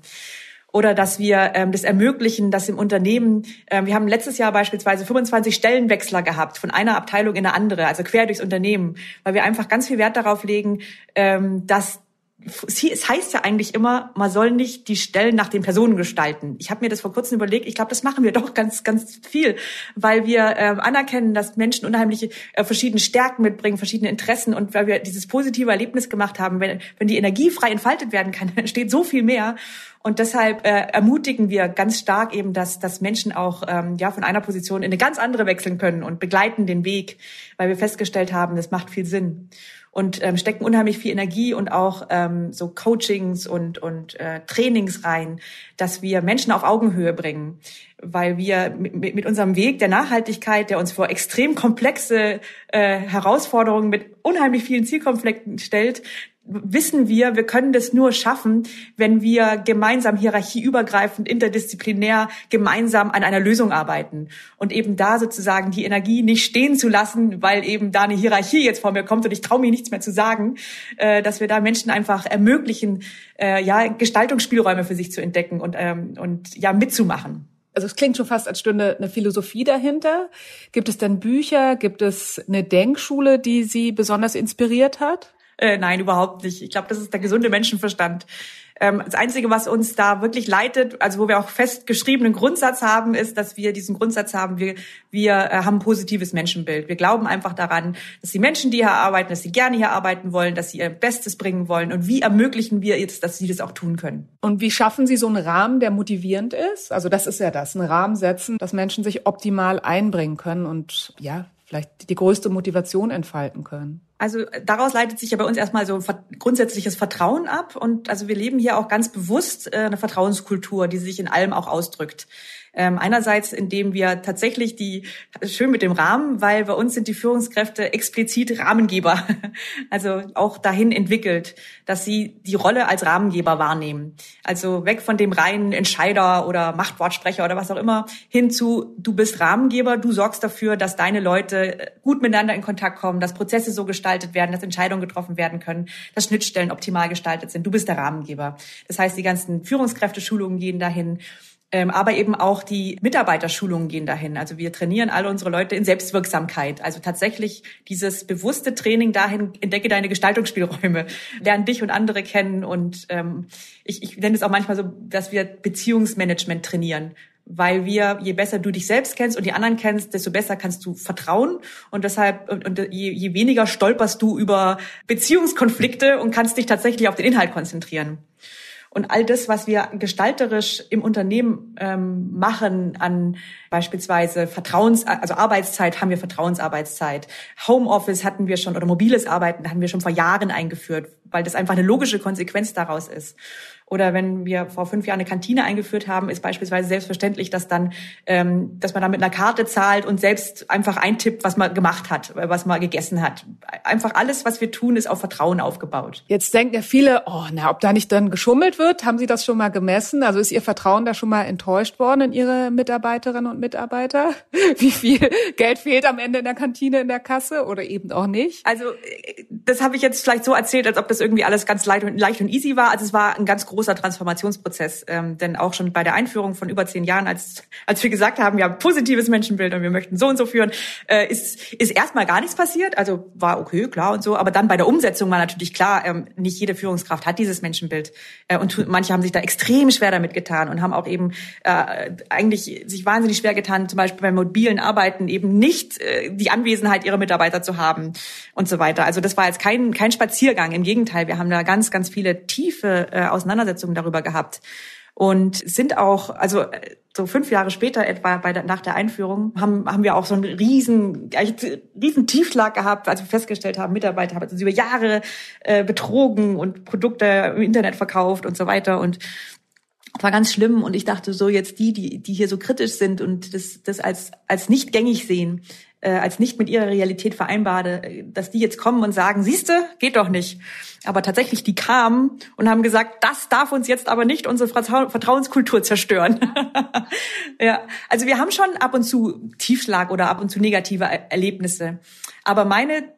Oder 0.72 0.92
dass 0.92 1.18
wir 1.18 1.52
ähm, 1.54 1.72
das 1.72 1.84
ermöglichen, 1.84 2.50
dass 2.50 2.68
im 2.68 2.78
Unternehmen, 2.78 3.46
ähm, 3.70 3.86
wir 3.86 3.94
haben 3.94 4.08
letztes 4.08 4.36
Jahr 4.36 4.52
beispielsweise 4.52 5.06
25 5.06 5.54
Stellenwechsler 5.54 6.22
gehabt 6.22 6.58
von 6.58 6.70
einer 6.70 6.98
Abteilung 6.98 7.34
in 7.34 7.46
eine 7.46 7.54
andere, 7.54 7.86
also 7.86 8.02
quer 8.02 8.26
durchs 8.26 8.42
Unternehmen, 8.42 8.96
weil 9.24 9.32
wir 9.32 9.44
einfach 9.44 9.68
ganz 9.68 9.88
viel 9.88 9.96
Wert 9.96 10.18
darauf 10.18 10.44
legen, 10.44 10.80
ähm, 11.14 11.66
dass 11.66 12.00
es 12.44 13.08
heißt 13.08 13.32
ja 13.32 13.40
eigentlich 13.40 13.74
immer, 13.74 14.12
man 14.14 14.30
soll 14.30 14.50
nicht 14.50 14.88
die 14.88 14.96
Stellen 14.96 15.34
nach 15.34 15.48
den 15.48 15.62
Personen 15.62 15.96
gestalten. 15.96 16.56
Ich 16.58 16.70
habe 16.70 16.84
mir 16.84 16.90
das 16.90 17.00
vor 17.00 17.12
kurzem 17.12 17.36
überlegt. 17.36 17.66
Ich 17.66 17.74
glaube, 17.74 17.88
das 17.88 18.02
machen 18.02 18.22
wir 18.24 18.32
doch 18.32 18.52
ganz, 18.52 18.84
ganz 18.84 19.20
viel, 19.26 19.56
weil 19.94 20.26
wir 20.26 20.40
äh, 20.40 20.76
anerkennen, 20.78 21.32
dass 21.34 21.56
Menschen 21.56 21.86
unheimliche 21.86 22.28
äh, 22.52 22.62
verschiedene 22.62 23.00
Stärken 23.00 23.42
mitbringen, 23.42 23.78
verschiedene 23.78 24.10
Interessen 24.10 24.54
und 24.54 24.74
weil 24.74 24.86
wir 24.86 24.98
dieses 24.98 25.26
positive 25.26 25.70
Erlebnis 25.70 26.10
gemacht 26.10 26.38
haben, 26.38 26.60
wenn, 26.60 26.80
wenn 26.98 27.08
die 27.08 27.16
Energie 27.16 27.50
frei 27.50 27.70
entfaltet 27.70 28.12
werden 28.12 28.32
kann, 28.32 28.52
entsteht 28.56 28.90
so 28.90 29.02
viel 29.02 29.22
mehr. 29.22 29.56
Und 30.06 30.20
deshalb 30.20 30.64
äh, 30.64 30.86
ermutigen 30.92 31.48
wir 31.50 31.66
ganz 31.66 31.98
stark 31.98 32.32
eben, 32.32 32.52
dass, 32.52 32.78
dass 32.78 33.00
Menschen 33.00 33.32
auch 33.32 33.64
ähm, 33.66 33.96
ja 33.96 34.12
von 34.12 34.22
einer 34.22 34.40
Position 34.40 34.84
in 34.84 34.90
eine 34.90 34.98
ganz 34.98 35.18
andere 35.18 35.46
wechseln 35.46 35.78
können 35.78 36.04
und 36.04 36.20
begleiten 36.20 36.64
den 36.64 36.84
Weg, 36.84 37.18
weil 37.56 37.70
wir 37.70 37.76
festgestellt 37.76 38.32
haben, 38.32 38.54
das 38.54 38.70
macht 38.70 38.88
viel 38.88 39.04
Sinn. 39.04 39.50
Und 39.90 40.22
ähm, 40.22 40.36
stecken 40.36 40.64
unheimlich 40.64 40.98
viel 40.98 41.10
Energie 41.10 41.54
und 41.54 41.72
auch 41.72 42.06
ähm, 42.10 42.52
so 42.52 42.68
Coachings 42.68 43.48
und 43.48 43.78
und 43.78 44.20
äh, 44.20 44.42
Trainings 44.46 45.02
rein, 45.02 45.40
dass 45.76 46.02
wir 46.02 46.22
Menschen 46.22 46.52
auf 46.52 46.62
Augenhöhe 46.62 47.12
bringen, 47.12 47.58
weil 48.00 48.36
wir 48.36 48.76
mit, 48.78 49.16
mit 49.16 49.26
unserem 49.26 49.56
Weg 49.56 49.80
der 49.80 49.88
Nachhaltigkeit, 49.88 50.70
der 50.70 50.78
uns 50.78 50.92
vor 50.92 51.10
extrem 51.10 51.56
komplexe 51.56 52.40
äh, 52.68 52.98
Herausforderungen 52.98 53.88
mit 53.88 54.14
unheimlich 54.22 54.62
vielen 54.62 54.84
Zielkonflikten 54.84 55.58
stellt, 55.58 56.02
wissen 56.46 57.08
wir, 57.08 57.36
wir 57.36 57.44
können 57.44 57.72
das 57.72 57.92
nur 57.92 58.12
schaffen, 58.12 58.64
wenn 58.96 59.20
wir 59.20 59.56
gemeinsam 59.56 60.16
hierarchieübergreifend, 60.16 61.28
interdisziplinär 61.28 62.28
gemeinsam 62.50 63.10
an 63.10 63.24
einer 63.24 63.40
Lösung 63.40 63.72
arbeiten. 63.72 64.28
Und 64.56 64.72
eben 64.72 64.96
da 64.96 65.18
sozusagen 65.18 65.70
die 65.70 65.84
Energie 65.84 66.22
nicht 66.22 66.44
stehen 66.44 66.76
zu 66.76 66.88
lassen, 66.88 67.42
weil 67.42 67.64
eben 67.64 67.92
da 67.92 68.02
eine 68.02 68.14
Hierarchie 68.14 68.64
jetzt 68.64 68.80
vor 68.80 68.92
mir 68.92 69.02
kommt 69.02 69.24
und 69.24 69.32
ich 69.32 69.40
traue 69.40 69.60
mir 69.60 69.70
nichts 69.70 69.90
mehr 69.90 70.00
zu 70.00 70.12
sagen, 70.12 70.56
äh, 70.96 71.22
dass 71.22 71.40
wir 71.40 71.48
da 71.48 71.60
Menschen 71.60 71.90
einfach 71.90 72.26
ermöglichen, 72.26 73.02
äh, 73.38 73.62
ja, 73.62 73.88
Gestaltungsspielräume 73.88 74.84
für 74.84 74.94
sich 74.94 75.12
zu 75.12 75.20
entdecken 75.20 75.60
und, 75.60 75.74
ähm, 75.78 76.14
und 76.18 76.56
ja, 76.56 76.72
mitzumachen. 76.72 77.48
Also 77.74 77.86
es 77.86 77.94
klingt 77.94 78.16
schon 78.16 78.24
fast, 78.24 78.48
als 78.48 78.58
stünde 78.58 78.96
eine 78.96 79.10
Philosophie 79.10 79.62
dahinter. 79.62 80.30
Gibt 80.72 80.88
es 80.88 80.96
denn 80.96 81.20
Bücher? 81.20 81.76
Gibt 81.76 82.00
es 82.00 82.42
eine 82.48 82.64
Denkschule, 82.64 83.38
die 83.38 83.64
Sie 83.64 83.92
besonders 83.92 84.34
inspiriert 84.34 84.98
hat? 85.00 85.35
Äh, 85.58 85.78
nein, 85.78 86.00
überhaupt 86.00 86.44
nicht. 86.44 86.62
Ich 86.62 86.70
glaube, 86.70 86.88
das 86.88 86.98
ist 86.98 87.12
der 87.12 87.20
gesunde 87.20 87.48
Menschenverstand. 87.48 88.26
Ähm, 88.78 89.02
das 89.04 89.14
Einzige, 89.14 89.48
was 89.48 89.68
uns 89.68 89.94
da 89.94 90.20
wirklich 90.20 90.46
leitet, 90.48 91.00
also 91.00 91.18
wo 91.18 91.28
wir 91.28 91.38
auch 91.38 91.48
fest 91.48 91.86
geschriebenen 91.86 92.34
Grundsatz 92.34 92.82
haben, 92.82 93.14
ist, 93.14 93.38
dass 93.38 93.56
wir 93.56 93.72
diesen 93.72 93.96
Grundsatz 93.96 94.34
haben, 94.34 94.58
wir, 94.58 94.74
wir 95.10 95.32
äh, 95.32 95.62
haben 95.64 95.76
ein 95.76 95.80
positives 95.80 96.34
Menschenbild. 96.34 96.88
Wir 96.88 96.96
glauben 96.96 97.26
einfach 97.26 97.54
daran, 97.54 97.96
dass 98.20 98.32
die 98.32 98.38
Menschen, 98.38 98.70
die 98.70 98.78
hier 98.78 98.90
arbeiten, 98.90 99.30
dass 99.30 99.42
sie 99.42 99.52
gerne 99.52 99.78
hier 99.78 99.92
arbeiten 99.92 100.32
wollen, 100.32 100.54
dass 100.54 100.72
sie 100.72 100.78
ihr 100.78 100.90
Bestes 100.90 101.36
bringen 101.36 101.68
wollen. 101.68 101.90
Und 101.90 102.06
wie 102.06 102.20
ermöglichen 102.20 102.82
wir 102.82 103.00
jetzt, 103.00 103.22
dass 103.22 103.38
sie 103.38 103.48
das 103.48 103.60
auch 103.60 103.72
tun 103.72 103.96
können? 103.96 104.28
Und 104.42 104.60
wie 104.60 104.70
schaffen 104.70 105.06
Sie 105.06 105.16
so 105.16 105.26
einen 105.26 105.42
Rahmen, 105.42 105.80
der 105.80 105.90
motivierend 105.90 106.52
ist? 106.52 106.92
Also 106.92 107.08
das 107.08 107.26
ist 107.26 107.40
ja 107.40 107.50
das, 107.50 107.74
einen 107.74 107.86
Rahmen 107.86 108.16
setzen, 108.16 108.58
dass 108.58 108.74
Menschen 108.74 109.04
sich 109.04 109.26
optimal 109.26 109.80
einbringen 109.80 110.36
können 110.36 110.66
und 110.66 111.14
ja, 111.18 111.46
vielleicht 111.66 112.08
die 112.08 112.14
größte 112.14 112.48
Motivation 112.48 113.10
entfalten 113.10 113.64
können. 113.64 114.00
Also 114.18 114.44
daraus 114.64 114.94
leitet 114.94 115.18
sich 115.18 115.32
ja 115.32 115.36
bei 115.36 115.44
uns 115.44 115.58
erstmal 115.58 115.84
so 115.84 115.98
grundsätzliches 116.38 116.94
Vertrauen 116.94 117.48
ab 117.48 117.76
und 117.76 118.08
also 118.08 118.28
wir 118.28 118.36
leben 118.36 118.58
hier 118.58 118.78
auch 118.78 118.88
ganz 118.88 119.10
bewusst 119.10 119.72
äh, 119.74 119.78
eine 119.78 119.96
Vertrauenskultur, 119.96 120.86
die 120.86 120.98
sich 120.98 121.18
in 121.18 121.28
allem 121.28 121.52
auch 121.52 121.66
ausdrückt. 121.66 122.28
Ähm, 122.76 122.98
einerseits, 122.98 123.54
indem 123.54 123.94
wir 123.94 124.20
tatsächlich 124.20 124.76
die, 124.76 125.04
schön 125.42 125.70
mit 125.70 125.80
dem 125.80 125.92
Rahmen, 125.92 126.42
weil 126.42 126.66
bei 126.66 126.74
uns 126.74 126.92
sind 126.92 127.08
die 127.08 127.14
Führungskräfte 127.14 127.94
explizit 127.94 128.58
Rahmengeber, 128.58 129.26
also 129.90 130.22
auch 130.34 130.58
dahin 130.58 130.92
entwickelt, 130.92 131.54
dass 131.86 132.04
sie 132.04 132.36
die 132.42 132.54
Rolle 132.54 132.86
als 132.86 133.06
Rahmengeber 133.06 133.58
wahrnehmen. 133.58 134.14
Also 134.44 134.84
weg 134.84 135.00
von 135.00 135.16
dem 135.16 135.32
reinen 135.32 135.72
Entscheider 135.72 136.46
oder 136.46 136.74
Machtwortsprecher 136.74 137.46
oder 137.46 137.56
was 137.56 137.70
auch 137.70 137.76
immer, 137.76 138.04
hin 138.28 138.50
zu, 138.50 138.94
du 138.98 139.14
bist 139.14 139.40
Rahmengeber, 139.40 139.96
du 139.96 140.12
sorgst 140.12 140.44
dafür, 140.44 140.76
dass 140.76 140.96
deine 140.96 141.20
Leute 141.20 141.92
gut 142.02 142.20
miteinander 142.20 142.54
in 142.54 142.60
Kontakt 142.60 142.98
kommen, 142.98 143.20
dass 143.20 143.32
Prozesse 143.32 143.72
so 143.72 143.86
gestaltet 143.86 144.34
werden, 144.34 144.52
dass 144.52 144.62
Entscheidungen 144.62 145.00
getroffen 145.00 145.38
werden 145.38 145.60
können, 145.60 145.88
dass 146.14 146.26
Schnittstellen 146.26 146.70
optimal 146.70 147.08
gestaltet 147.08 147.50
sind. 147.50 147.66
Du 147.66 147.70
bist 147.70 147.88
der 147.88 147.96
Rahmengeber. 147.96 148.58
Das 148.86 148.98
heißt, 148.98 149.16
die 149.16 149.22
ganzen 149.22 149.64
Führungskräfteschulungen 149.64 150.58
gehen 150.58 150.78
dahin. 150.78 151.20
Ähm, 151.72 151.90
aber 151.90 152.12
eben 152.12 152.36
auch 152.36 152.62
die 152.62 152.96
Mitarbeiterschulungen 153.02 153.88
gehen 153.88 154.06
dahin. 154.06 154.36
Also 154.36 154.56
wir 154.56 154.72
trainieren 154.72 155.10
alle 155.10 155.28
unsere 155.28 155.50
Leute 155.50 155.74
in 155.74 155.84
Selbstwirksamkeit. 155.84 156.80
Also 156.80 157.00
tatsächlich 157.00 157.64
dieses 157.88 158.24
bewusste 158.24 158.76
Training 158.76 159.12
dahin, 159.12 159.52
entdecke 159.60 159.88
deine 159.88 160.08
Gestaltungsspielräume, 160.08 161.06
lerne 161.40 161.64
dich 161.64 161.82
und 161.82 161.90
andere 161.90 162.22
kennen. 162.22 162.64
Und 162.64 163.06
ähm, 163.08 163.46
ich, 163.82 164.04
ich 164.04 164.16
nenne 164.16 164.36
es 164.36 164.44
auch 164.44 164.50
manchmal 164.50 164.76
so, 164.76 164.84
dass 165.08 165.32
wir 165.32 165.42
Beziehungsmanagement 165.44 166.64
trainieren. 166.64 167.16
Weil 167.46 167.84
wir, 167.84 168.20
je 168.22 168.32
besser 168.32 168.60
du 168.60 168.70
dich 168.70 168.86
selbst 168.86 169.16
kennst 169.16 169.36
und 169.36 169.44
die 169.44 169.52
anderen 169.52 169.76
kennst, 169.76 170.14
desto 170.14 170.30
besser 170.30 170.54
kannst 170.54 170.86
du 170.86 170.94
vertrauen. 170.94 171.58
Und 171.90 172.04
deshalb, 172.04 172.48
und, 172.48 172.64
und 172.64 172.78
je, 172.92 173.10
je 173.10 173.34
weniger 173.34 173.66
stolperst 173.66 174.22
du 174.22 174.38
über 174.38 174.78
Beziehungskonflikte 175.08 176.20
und 176.20 176.30
kannst 176.30 176.56
dich 176.58 176.66
tatsächlich 176.66 177.08
auf 177.08 177.16
den 177.16 177.26
Inhalt 177.26 177.52
konzentrieren. 177.52 178.18
Und 178.90 179.10
all 179.10 179.24
das, 179.24 179.48
was 179.48 179.66
wir 179.66 179.88
gestalterisch 179.92 180.82
im 180.90 181.02
Unternehmen 181.02 181.76
ähm, 181.78 182.30
machen, 182.38 182.96
an 182.98 183.36
beispielsweise 183.70 184.46
Vertrauens, 184.46 185.06
also 185.06 185.34
Arbeitszeit 185.34 186.00
haben 186.00 186.10
wir 186.10 186.18
Vertrauensarbeitszeit. 186.18 187.28
Homeoffice 187.66 188.24
hatten 188.24 188.46
wir 188.46 188.56
schon 188.56 188.76
oder 188.76 188.86
mobiles 188.86 189.26
Arbeiten 189.26 189.68
hatten 189.68 189.80
wir 189.80 189.88
schon 189.88 190.00
vor 190.00 190.12
Jahren 190.12 190.50
eingeführt, 190.50 191.08
weil 191.24 191.42
das 191.42 191.54
einfach 191.54 191.74
eine 191.74 191.82
logische 191.82 192.18
Konsequenz 192.18 192.72
daraus 192.72 193.08
ist. 193.08 193.36
Oder 193.88 194.12
wenn 194.12 194.44
wir 194.44 194.66
vor 194.66 194.86
fünf 194.86 195.06
Jahren 195.06 195.20
eine 195.20 195.28
Kantine 195.28 195.62
eingeführt 195.62 196.08
haben, 196.08 196.28
ist 196.28 196.42
beispielsweise 196.42 196.88
selbstverständlich, 196.88 197.50
dass 197.50 197.68
dann, 197.68 197.92
ähm, 198.26 198.80
dass 198.80 198.94
man 198.94 199.00
dann 199.00 199.12
mit 199.12 199.22
einer 199.22 199.30
Karte 199.30 199.64
zahlt 199.64 200.04
und 200.06 200.20
selbst 200.20 200.68
einfach 200.70 200.96
eintippt, 200.96 201.44
was 201.44 201.56
man 201.56 201.72
gemacht 201.72 202.10
hat, 202.10 202.32
was 202.34 202.66
man 202.66 202.80
gegessen 202.80 203.22
hat. 203.22 203.46
Einfach 203.84 204.14
alles, 204.14 204.44
was 204.44 204.60
wir 204.60 204.72
tun, 204.72 204.96
ist 204.96 205.08
auf 205.08 205.20
Vertrauen 205.20 205.60
aufgebaut. 205.60 206.24
Jetzt 206.26 206.52
denken 206.52 206.74
ja 206.74 206.82
viele, 206.82 207.22
oh, 207.26 207.44
na, 207.52 207.70
ob 207.70 207.78
da 207.78 207.92
nicht 207.92 208.10
dann 208.10 208.30
geschummelt 208.30 208.80
wird, 208.80 209.04
haben 209.04 209.18
Sie 209.18 209.26
das 209.26 209.44
schon 209.44 209.56
mal 209.56 209.68
gemessen? 209.68 210.24
Also 210.24 210.40
ist 210.40 210.50
Ihr 210.50 210.62
Vertrauen 210.62 211.04
da 211.04 211.14
schon 211.14 211.28
mal 211.28 211.44
enttäuscht 211.44 212.00
worden 212.00 212.22
in 212.22 212.32
Ihre 212.32 212.72
Mitarbeiterinnen 212.72 213.48
und 213.48 213.60
Mitarbeiter? 213.60 214.30
Wie 214.78 214.90
viel 214.90 215.30
Geld 215.56 215.78
fehlt 215.78 216.06
am 216.06 216.18
Ende 216.18 216.40
in 216.40 216.44
der 216.44 216.54
Kantine, 216.54 217.02
in 217.02 217.08
der 217.08 217.20
Kasse 217.20 217.66
oder 217.66 217.84
eben 217.84 218.10
auch 218.10 218.26
nicht? 218.26 218.66
Also 218.66 218.86
das 219.48 219.80
habe 219.80 219.94
ich 219.94 220.02
jetzt 220.02 220.24
vielleicht 220.24 220.44
so 220.44 220.54
erzählt, 220.54 220.88
als 220.88 220.98
ob 220.98 221.06
das 221.06 221.20
irgendwie 221.20 221.44
alles 221.44 221.66
ganz 221.66 221.86
leicht 221.86 222.04
und, 222.04 222.18
leicht 222.18 222.40
und 222.40 222.48
easy 222.48 222.74
war. 222.74 222.90
Also 222.90 223.04
es 223.04 223.12
war 223.12 223.38
ein 223.38 223.44
ganz 223.44 223.64
großer 223.76 223.94
Transformationsprozess. 223.94 225.04
Ähm, 225.06 225.38
denn 225.38 225.54
auch 225.56 225.74
schon 225.74 225.92
bei 225.92 226.02
der 226.02 226.14
Einführung 226.14 226.54
von 226.54 226.68
über 226.68 226.86
zehn 226.86 227.04
Jahren, 227.04 227.28
als, 227.28 227.62
als 227.86 228.02
wir 228.02 228.10
gesagt 228.10 228.38
haben, 228.38 228.56
wir 228.56 228.64
haben 228.64 228.78
positives 228.78 229.28
Menschenbild 229.28 229.74
und 229.74 229.82
wir 229.82 229.90
möchten 229.90 230.16
so 230.16 230.26
und 230.26 230.36
so 230.36 230.46
führen, 230.46 230.72
äh, 231.06 231.26
ist, 231.28 231.72
ist 231.74 231.90
erstmal 231.90 232.26
gar 232.26 232.40
nichts 232.40 232.56
passiert. 232.56 232.98
Also 232.98 233.30
war 233.34 233.60
okay, 233.60 233.88
klar 233.88 234.14
und 234.14 234.22
so. 234.22 234.36
Aber 234.36 234.50
dann 234.50 234.66
bei 234.66 234.76
der 234.76 234.88
Umsetzung 234.88 235.30
war 235.30 235.38
natürlich 235.38 235.72
klar, 235.72 236.04
ähm, 236.04 236.26
nicht 236.36 236.58
jede 236.58 236.74
Führungskraft 236.74 237.26
hat 237.26 237.38
dieses 237.38 237.62
Menschenbild. 237.62 238.12
Äh, 238.48 238.58
und 238.58 238.88
manche 238.88 239.12
haben 239.12 239.22
sich 239.22 239.32
da 239.32 239.40
extrem 239.40 239.90
schwer 239.90 240.10
damit 240.10 240.34
getan 240.34 240.68
und 240.68 240.82
haben 240.82 240.92
auch 240.92 241.06
eben 241.06 241.32
äh, 241.62 242.10
eigentlich 242.30 242.84
sich 242.86 243.06
wahnsinnig 243.06 243.38
schwer 243.38 243.54
getan, 243.54 243.88
zum 243.88 243.98
Beispiel 243.98 244.22
beim 244.22 244.34
mobilen 244.34 244.80
Arbeiten 244.80 245.28
eben 245.28 245.58
nicht 245.58 246.00
äh, 246.00 246.30
die 246.30 246.50
Anwesenheit 246.50 247.04
ihrer 247.04 247.18
Mitarbeiter 247.18 247.62
zu 247.62 247.76
haben 247.76 248.12
und 248.54 248.68
so 248.68 248.78
weiter. 248.78 249.04
Also 249.04 249.20
das 249.20 249.36
war 249.36 249.46
jetzt 249.46 249.60
kein, 249.60 249.92
kein 249.92 250.12
Spaziergang. 250.12 250.72
Im 250.72 250.82
Gegenteil, 250.82 251.26
wir 251.26 251.38
haben 251.38 251.50
da 251.50 251.62
ganz, 251.62 251.90
ganz 251.90 252.08
viele 252.08 252.46
tiefe 252.46 253.08
äh, 253.12 253.26
Auseinandersetzungen 253.26 253.65
darüber 253.94 254.22
gehabt 254.22 254.60
und 255.18 255.56
sind 255.56 255.96
auch, 255.96 256.28
also 256.28 256.60
äh, 256.60 256.96
so 257.16 257.24
fünf 257.24 257.50
Jahre 257.50 257.70
später 257.70 258.06
etwa 258.06 258.36
bei 258.36 258.52
der, 258.52 258.64
nach 258.64 258.82
der 258.82 258.94
Einführung 258.94 259.54
haben, 259.58 259.90
haben 259.90 260.02
wir 260.02 260.14
auch 260.14 260.26
so 260.26 260.34
einen 260.34 260.44
riesen, 260.44 261.30
riesen 262.00 262.26
Tiefschlag 262.26 262.74
gehabt, 262.74 263.08
als 263.08 263.22
wir 263.22 263.26
festgestellt 263.26 263.78
haben, 263.78 263.94
Mitarbeiter 263.94 264.36
haben 264.36 264.46
uns 264.46 264.60
über 264.60 264.70
Jahre 264.70 265.22
äh, 265.60 265.82
betrogen 265.82 266.56
und 266.56 266.84
Produkte 266.84 267.54
im 267.56 267.62
Internet 267.62 267.96
verkauft 267.96 268.44
und 268.44 268.58
so 268.58 268.66
weiter 268.66 269.00
und 269.00 269.18
war 270.22 270.30
ganz 270.30 270.52
schlimm 270.52 270.82
und 270.82 270.94
ich 270.94 271.04
dachte 271.04 271.32
so 271.32 271.48
jetzt 271.48 271.78
die, 271.78 271.94
die, 271.94 272.22
die 272.22 272.34
hier 272.34 272.48
so 272.48 272.58
kritisch 272.58 272.92
sind 272.92 273.22
und 273.22 273.54
das, 273.54 273.82
das 273.82 274.00
als, 274.00 274.32
als 274.48 274.68
nicht 274.68 274.92
gängig 274.92 275.26
sehen, 275.26 275.62
äh, 276.06 276.18
als 276.18 276.38
nicht 276.38 276.56
mit 276.58 276.70
ihrer 276.70 276.86
Realität 276.86 277.34
vereinbare, 277.34 278.24
dass 278.26 278.52
die 278.52 278.60
jetzt 278.60 278.78
kommen 278.78 279.02
und 279.02 279.10
sagen, 279.10 279.42
siehste, 279.42 279.86
geht 279.98 280.14
doch 280.14 280.28
nicht. 280.28 280.60
Aber 281.04 281.20
tatsächlich, 281.20 281.64
die 281.64 281.74
kamen 281.74 282.38
und 282.56 282.70
haben 282.70 282.84
gesagt, 282.84 283.24
das 283.24 283.48
darf 283.48 283.72
uns 283.72 283.88
jetzt 283.88 284.08
aber 284.08 284.24
nicht 284.24 284.46
unsere 284.46 284.68
Vertrauenskultur 284.68 285.82
zerstören. 285.82 286.38
ja, 287.60 287.80
also 288.08 288.26
wir 288.26 288.38
haben 288.38 288.52
schon 288.52 288.76
ab 288.78 288.94
und 288.94 289.02
zu 289.02 289.50
Tiefschlag 289.58 290.12
oder 290.12 290.30
ab 290.30 290.40
und 290.40 290.48
zu 290.48 290.60
negative 290.60 291.04
Erlebnisse. 291.04 291.98
Aber 292.44 292.64
meine 292.64 293.15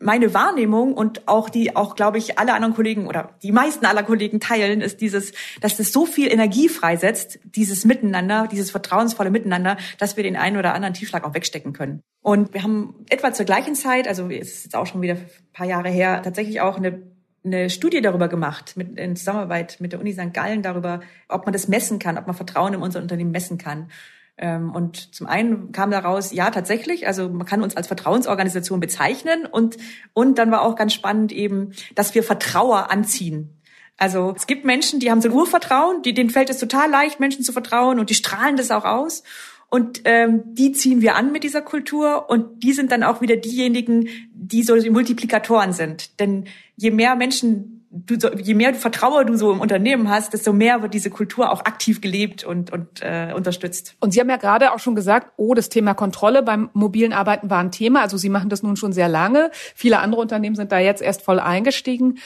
meine 0.00 0.34
Wahrnehmung 0.34 0.94
und 0.94 1.26
auch 1.26 1.48
die, 1.48 1.76
auch 1.76 1.94
glaube 1.94 2.18
ich, 2.18 2.38
alle 2.38 2.54
anderen 2.54 2.74
Kollegen 2.74 3.06
oder 3.06 3.30
die 3.42 3.52
meisten 3.52 3.86
aller 3.86 4.02
Kollegen 4.02 4.40
teilen, 4.40 4.80
ist 4.80 5.00
dieses, 5.00 5.32
dass 5.60 5.76
das 5.76 5.92
so 5.92 6.06
viel 6.06 6.30
Energie 6.30 6.68
freisetzt, 6.68 7.38
dieses 7.44 7.84
Miteinander, 7.84 8.48
dieses 8.50 8.70
vertrauensvolle 8.70 9.30
Miteinander, 9.30 9.76
dass 9.98 10.16
wir 10.16 10.24
den 10.24 10.36
einen 10.36 10.56
oder 10.56 10.74
anderen 10.74 10.94
Tiefschlag 10.94 11.24
auch 11.24 11.34
wegstecken 11.34 11.72
können. 11.72 12.02
Und 12.22 12.54
wir 12.54 12.62
haben 12.62 13.06
etwa 13.08 13.32
zur 13.32 13.46
gleichen 13.46 13.74
Zeit, 13.74 14.08
also 14.08 14.28
es 14.28 14.54
ist 14.54 14.64
jetzt 14.64 14.76
auch 14.76 14.86
schon 14.86 15.02
wieder 15.02 15.14
ein 15.14 15.30
paar 15.52 15.66
Jahre 15.66 15.88
her, 15.88 16.22
tatsächlich 16.22 16.60
auch 16.60 16.76
eine 16.76 17.02
eine 17.44 17.70
Studie 17.70 18.00
darüber 18.00 18.28
gemacht, 18.28 18.76
mit, 18.76 18.98
in 18.98 19.16
Zusammenarbeit 19.16 19.78
mit 19.80 19.92
der 19.92 20.00
Uni 20.00 20.12
St. 20.12 20.32
Gallen 20.34 20.62
darüber, 20.62 21.00
ob 21.28 21.46
man 21.46 21.52
das 21.52 21.68
messen 21.68 21.98
kann, 21.98 22.18
ob 22.18 22.26
man 22.26 22.36
Vertrauen 22.36 22.74
in 22.74 22.82
unser 22.82 23.00
Unternehmen 23.00 23.30
messen 23.30 23.58
kann. 23.58 23.90
Ähm, 24.38 24.72
und 24.72 25.14
zum 25.14 25.26
einen 25.26 25.72
kam 25.72 25.90
daraus, 25.90 26.32
ja, 26.32 26.50
tatsächlich, 26.50 27.06
also 27.06 27.28
man 27.28 27.46
kann 27.46 27.62
uns 27.62 27.76
als 27.76 27.88
Vertrauensorganisation 27.88 28.80
bezeichnen 28.80 29.46
und, 29.46 29.76
und 30.12 30.38
dann 30.38 30.50
war 30.50 30.62
auch 30.62 30.76
ganz 30.76 30.94
spannend 30.94 31.32
eben, 31.32 31.72
dass 31.94 32.14
wir 32.14 32.22
Vertrauer 32.22 32.90
anziehen. 32.90 33.50
Also 33.96 34.32
es 34.36 34.46
gibt 34.46 34.64
Menschen, 34.64 35.00
die 35.00 35.10
haben 35.10 35.20
so 35.20 35.28
ein 35.28 35.34
Urvertrauen, 35.34 36.02
die, 36.02 36.14
denen 36.14 36.30
fällt 36.30 36.50
es 36.50 36.58
total 36.58 36.88
leicht, 36.88 37.18
Menschen 37.18 37.42
zu 37.42 37.52
vertrauen 37.52 37.98
und 37.98 38.10
die 38.10 38.14
strahlen 38.14 38.56
das 38.56 38.70
auch 38.70 38.84
aus. 38.84 39.24
Und 39.70 40.02
ähm, 40.04 40.42
die 40.46 40.72
ziehen 40.72 41.02
wir 41.02 41.14
an 41.14 41.30
mit 41.30 41.42
dieser 41.42 41.60
Kultur 41.60 42.30
und 42.30 42.62
die 42.62 42.72
sind 42.72 42.90
dann 42.90 43.02
auch 43.02 43.20
wieder 43.20 43.36
diejenigen, 43.36 44.08
die 44.32 44.62
so 44.62 44.76
die 44.76 44.88
Multiplikatoren 44.88 45.72
sind. 45.72 46.18
Denn 46.20 46.46
je 46.76 46.90
mehr 46.90 47.16
Menschen 47.16 47.77
du, 47.90 48.16
je 48.36 48.54
mehr 48.54 48.74
Vertrauen 48.74 49.26
du 49.26 49.36
so 49.36 49.52
im 49.52 49.60
Unternehmen 49.60 50.08
hast, 50.10 50.32
desto 50.32 50.52
mehr 50.52 50.82
wird 50.82 50.94
diese 50.94 51.10
Kultur 51.10 51.50
auch 51.50 51.60
aktiv 51.60 52.00
gelebt 52.00 52.44
und, 52.44 52.72
und 52.72 53.02
äh, 53.02 53.32
unterstützt. 53.34 53.96
Und 54.00 54.12
Sie 54.12 54.20
haben 54.20 54.30
ja 54.30 54.36
gerade 54.36 54.72
auch 54.72 54.78
schon 54.78 54.94
gesagt, 54.94 55.32
oh, 55.36 55.54
das 55.54 55.68
Thema 55.68 55.94
Kontrolle 55.94 56.42
beim 56.42 56.70
mobilen 56.72 57.12
Arbeiten 57.12 57.50
war 57.50 57.58
ein 57.58 57.72
Thema. 57.72 58.02
Also 58.02 58.16
Sie 58.16 58.28
machen 58.28 58.50
das 58.50 58.62
nun 58.62 58.76
schon 58.76 58.92
sehr 58.92 59.08
lange. 59.08 59.50
Viele 59.74 60.00
andere 60.00 60.20
Unternehmen 60.20 60.56
sind 60.56 60.72
da 60.72 60.78
jetzt 60.78 61.02
erst 61.02 61.22
voll 61.22 61.40
eingestiegen 61.40 62.18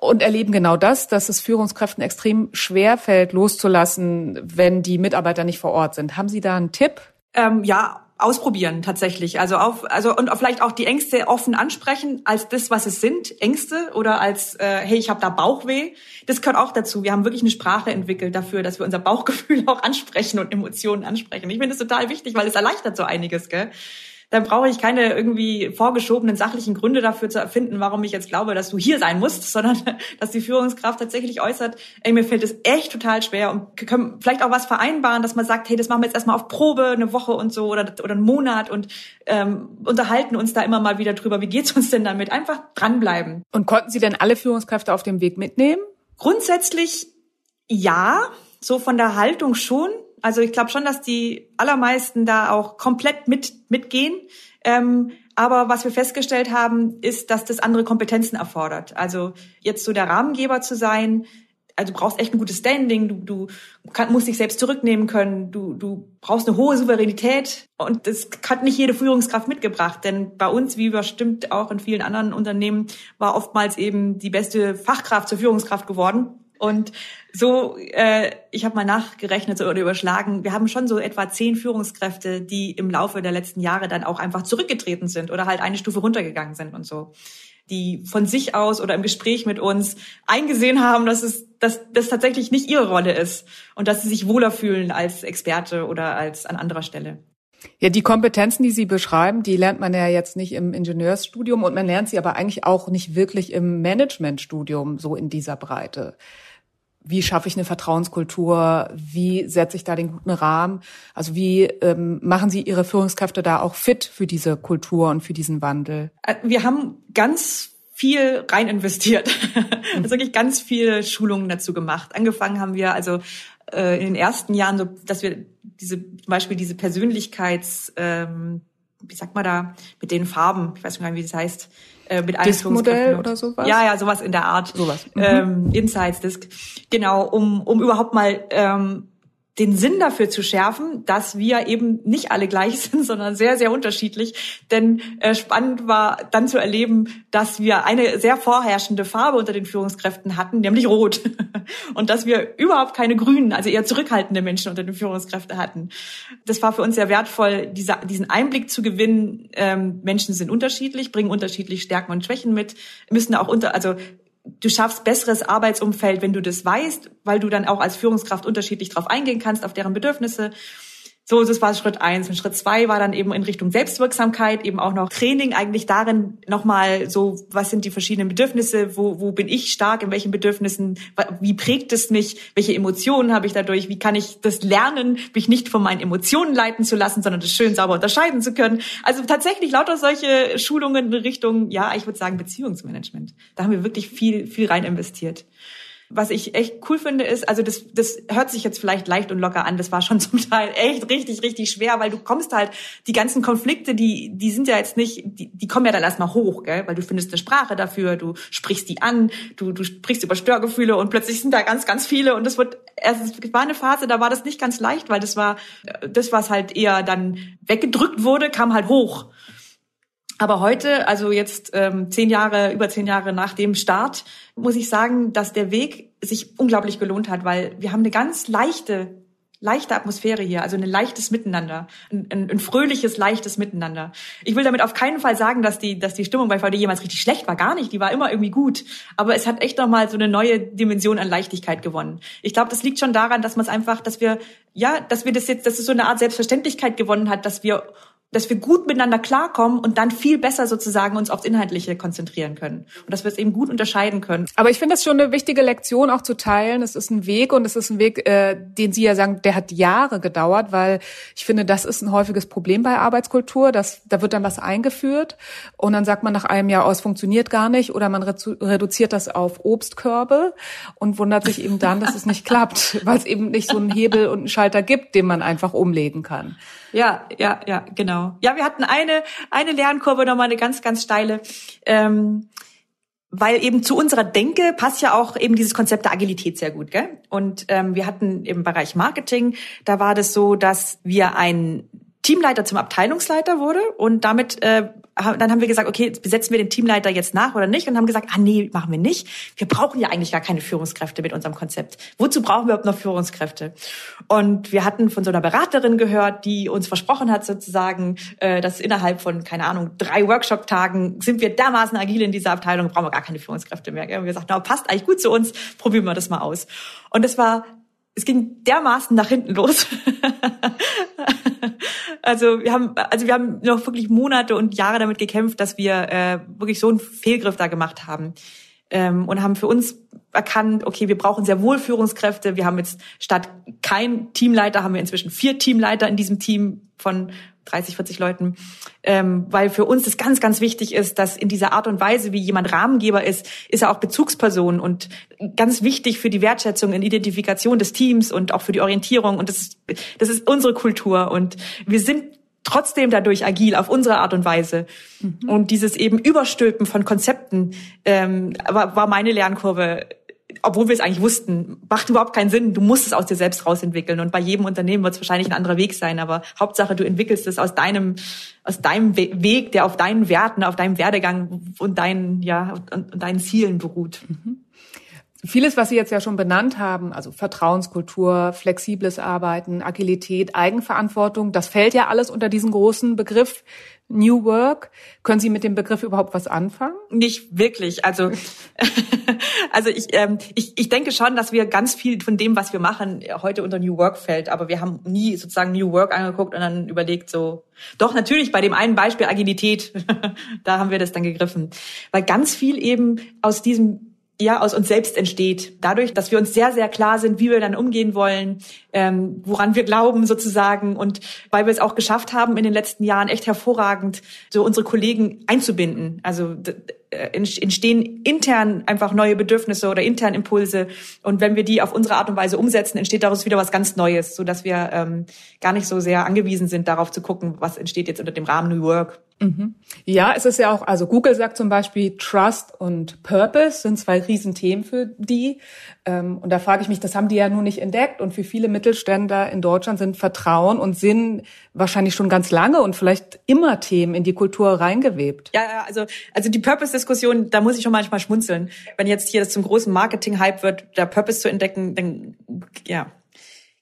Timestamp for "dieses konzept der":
285.56-286.12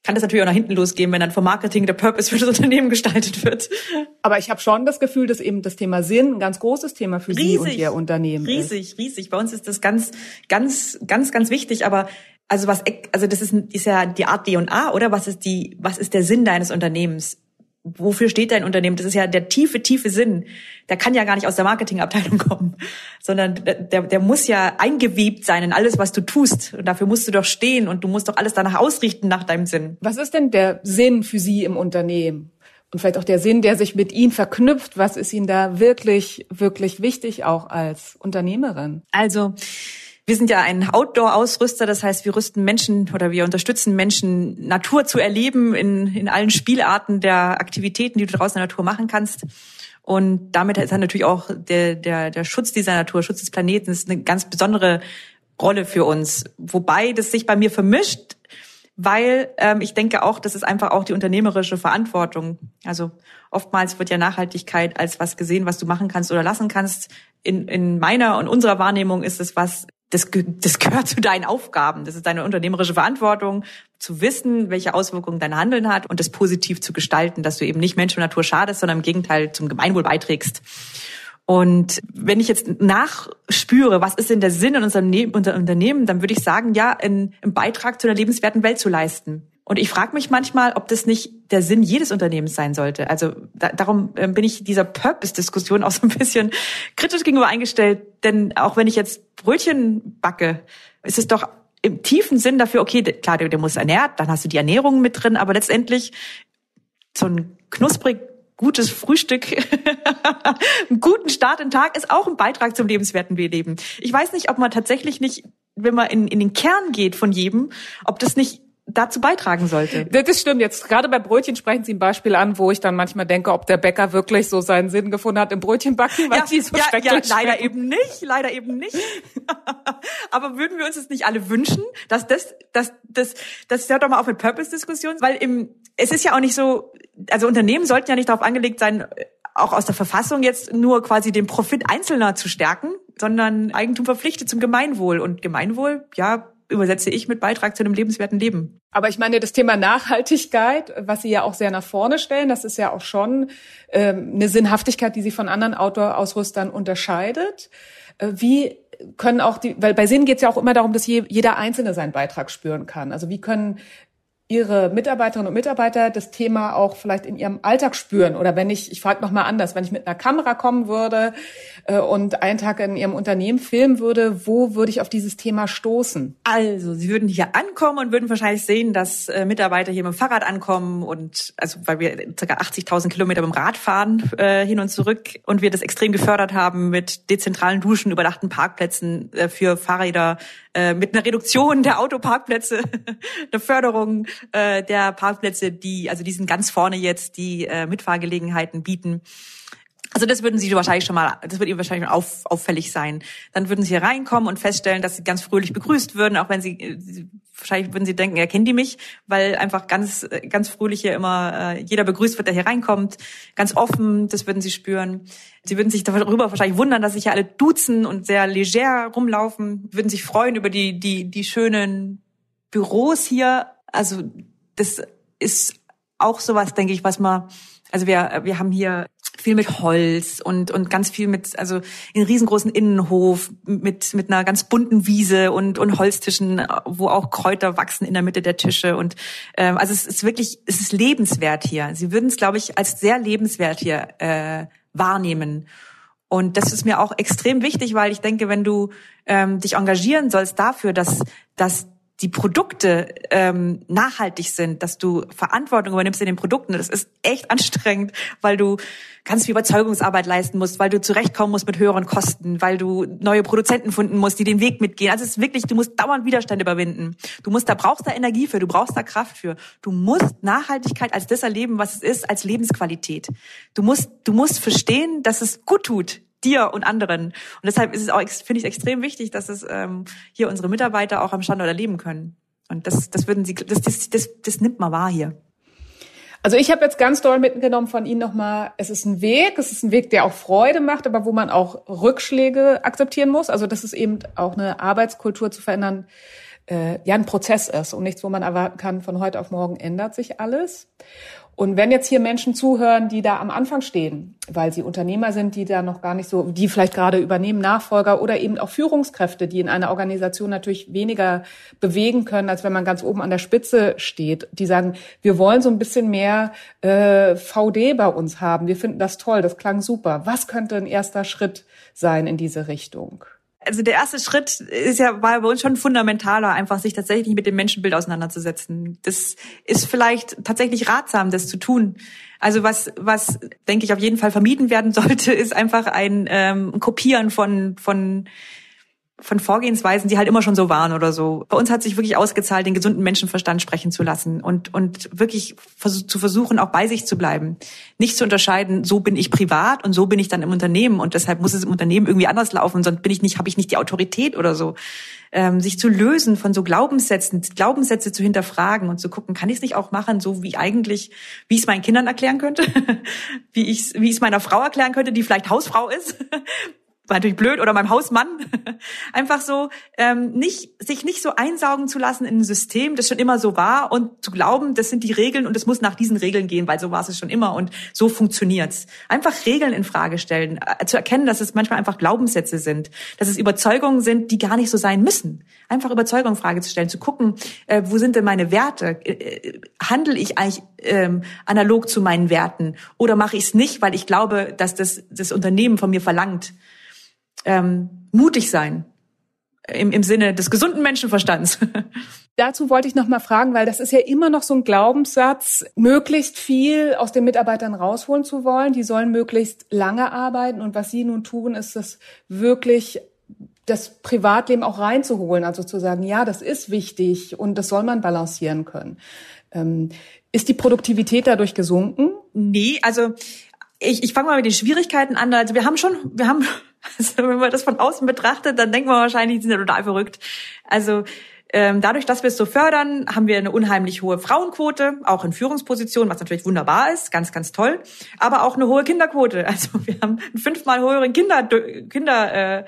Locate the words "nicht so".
136.39-136.91, 306.15-306.51, 371.03-371.35, 384.55-384.77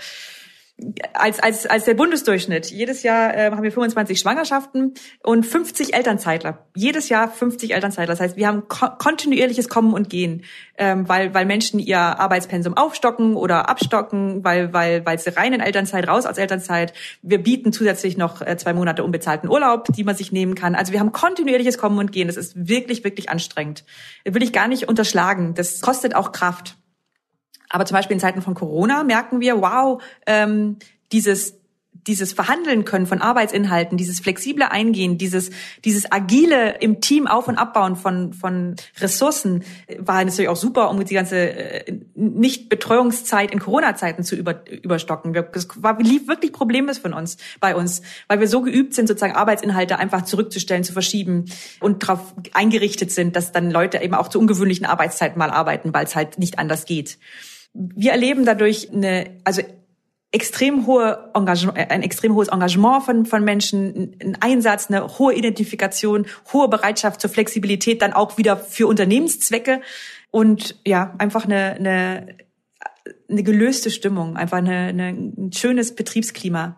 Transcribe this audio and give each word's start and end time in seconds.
als, 1.13 1.39
als, 1.39 1.65
als 1.65 1.85
der 1.85 1.93
Bundesdurchschnitt. 1.93 2.71
Jedes 2.71 3.03
Jahr 3.03 3.35
äh, 3.35 3.51
haben 3.51 3.63
wir 3.63 3.71
25 3.71 4.19
Schwangerschaften 4.19 4.93
und 5.23 5.45
50 5.45 5.93
Elternzeitler. 5.93 6.65
Jedes 6.75 7.09
Jahr 7.09 7.29
50 7.29 7.73
Elternzeitler. 7.73 8.13
Das 8.13 8.19
heißt, 8.19 8.37
wir 8.37 8.47
haben 8.47 8.67
ko 8.67 8.87
kontinuierliches 8.97 9.69
Kommen 9.69 9.93
und 9.93 10.09
Gehen, 10.09 10.43
ähm, 10.77 11.07
weil, 11.07 11.33
weil 11.33 11.45
Menschen 11.45 11.79
ihr 11.79 11.97
Arbeitspensum 11.97 12.75
aufstocken 12.75 13.35
oder 13.35 13.69
abstocken, 13.69 14.43
weil, 14.43 14.73
weil, 14.73 15.05
weil 15.05 15.19
sie 15.19 15.35
rein 15.35 15.53
in 15.53 15.61
Elternzeit, 15.61 16.07
raus 16.07 16.25
aus 16.25 16.37
Elternzeit. 16.37 16.93
Wir 17.21 17.41
bieten 17.41 17.73
zusätzlich 17.73 18.17
noch 18.17 18.41
äh, 18.41 18.57
zwei 18.57 18.73
Monate 18.73 19.03
unbezahlten 19.03 19.49
Urlaub, 19.49 19.87
die 19.93 20.03
man 20.03 20.15
sich 20.15 20.31
nehmen 20.31 20.55
kann. 20.55 20.75
Also 20.75 20.93
wir 20.93 20.99
haben 20.99 21.11
kontinuierliches 21.11 21.77
Kommen 21.77 21.99
und 21.99 22.11
Gehen. 22.11 22.27
Das 22.27 22.37
ist 22.37 22.67
wirklich, 22.67 23.03
wirklich 23.03 23.29
anstrengend. 23.29 23.83
Will 24.25 24.43
ich 24.43 24.53
gar 24.53 24.67
nicht 24.67 24.87
unterschlagen. 24.87 25.53
Das 25.53 25.81
kostet 25.81 26.15
auch 26.15 26.31
Kraft. 26.31 26.75
Aber 27.73 27.85
zum 27.85 27.95
Beispiel 27.95 28.13
in 28.13 28.21
Zeiten 28.21 28.43
von 28.43 28.53
Corona 28.53 29.03
merken 29.03 29.41
wir, 29.41 29.59
wow, 29.59 30.01
ähm, 30.27 30.77
dieses 31.11 31.55
dieses 32.07 32.33
Verhandeln 32.33 32.85
können 32.85 33.05
von 33.05 33.21
Arbeitsinhalten, 33.21 33.97
dieses 33.97 34.19
flexible 34.19 34.63
Eingehen, 34.63 35.17
dieses, 35.17 35.51
dieses 35.85 36.11
agile 36.11 36.77
im 36.79 37.01
Team 37.01 37.27
auf- 37.27 37.47
und 37.47 37.57
abbauen 37.57 37.95
von, 37.95 38.33
von 38.33 38.75
Ressourcen 38.99 39.63
war 39.99 40.23
natürlich 40.23 40.49
auch 40.49 40.57
super, 40.57 40.89
um 40.89 41.03
die 41.03 41.13
ganze 41.13 41.37
äh, 41.37 41.99
Nicht-Betreuungszeit 42.15 43.51
in 43.51 43.59
Corona-Zeiten 43.59 44.23
zu 44.23 44.35
über, 44.35 44.63
überstocken. 44.69 45.33
Das 45.33 45.67
war, 45.75 45.97
lief 46.01 46.27
wirklich 46.27 46.51
problemlos 46.51 46.97
von 46.97 47.13
uns, 47.13 47.37
bei 47.59 47.75
uns, 47.75 48.01
weil 48.27 48.39
wir 48.39 48.47
so 48.47 48.61
geübt 48.61 48.93
sind, 48.95 49.07
sozusagen 49.07 49.35
Arbeitsinhalte 49.35 49.97
einfach 49.97 50.23
zurückzustellen, 50.23 50.83
zu 50.83 50.93
verschieben 50.93 51.45
und 51.79 52.03
darauf 52.03 52.33
eingerichtet 52.53 53.11
sind, 53.11 53.35
dass 53.35 53.51
dann 53.51 53.71
Leute 53.71 53.99
eben 54.01 54.13
auch 54.13 54.27
zu 54.27 54.39
ungewöhnlichen 54.39 54.85
Arbeitszeiten 54.85 55.37
mal 55.37 55.51
arbeiten, 55.51 55.93
weil 55.93 56.05
es 56.05 56.15
halt 56.15 56.37
nicht 56.37 56.59
anders 56.59 56.85
geht 56.85 57.17
wir 57.73 58.11
erleben 58.11 58.45
dadurch 58.45 58.91
eine, 58.91 59.39
also 59.43 59.61
extrem 60.31 60.87
hohe 60.87 61.31
Engagement, 61.33 61.77
äh, 61.77 61.87
ein 61.89 62.01
extrem 62.01 62.35
hohes 62.35 62.49
Engagement 62.49 63.03
von, 63.03 63.25
von 63.25 63.43
Menschen, 63.43 64.15
ein 64.21 64.37
Einsatz, 64.41 64.89
eine 64.89 65.19
hohe 65.19 65.33
Identifikation, 65.33 66.25
hohe 66.51 66.67
Bereitschaft 66.67 67.21
zur 67.21 67.29
Flexibilität, 67.29 68.01
dann 68.01 68.13
auch 68.13 68.37
wieder 68.37 68.57
für 68.57 68.87
Unternehmenszwecke 68.87 69.81
und 70.31 70.79
ja, 70.85 71.13
einfach 71.19 71.45
eine, 71.45 71.73
eine, 71.73 72.35
eine 73.29 73.43
gelöste 73.43 73.91
Stimmung, 73.91 74.35
einfach 74.35 74.57
eine, 74.57 74.87
eine, 74.87 75.07
ein 75.09 75.51
schönes 75.53 75.95
Betriebsklima, 75.95 76.77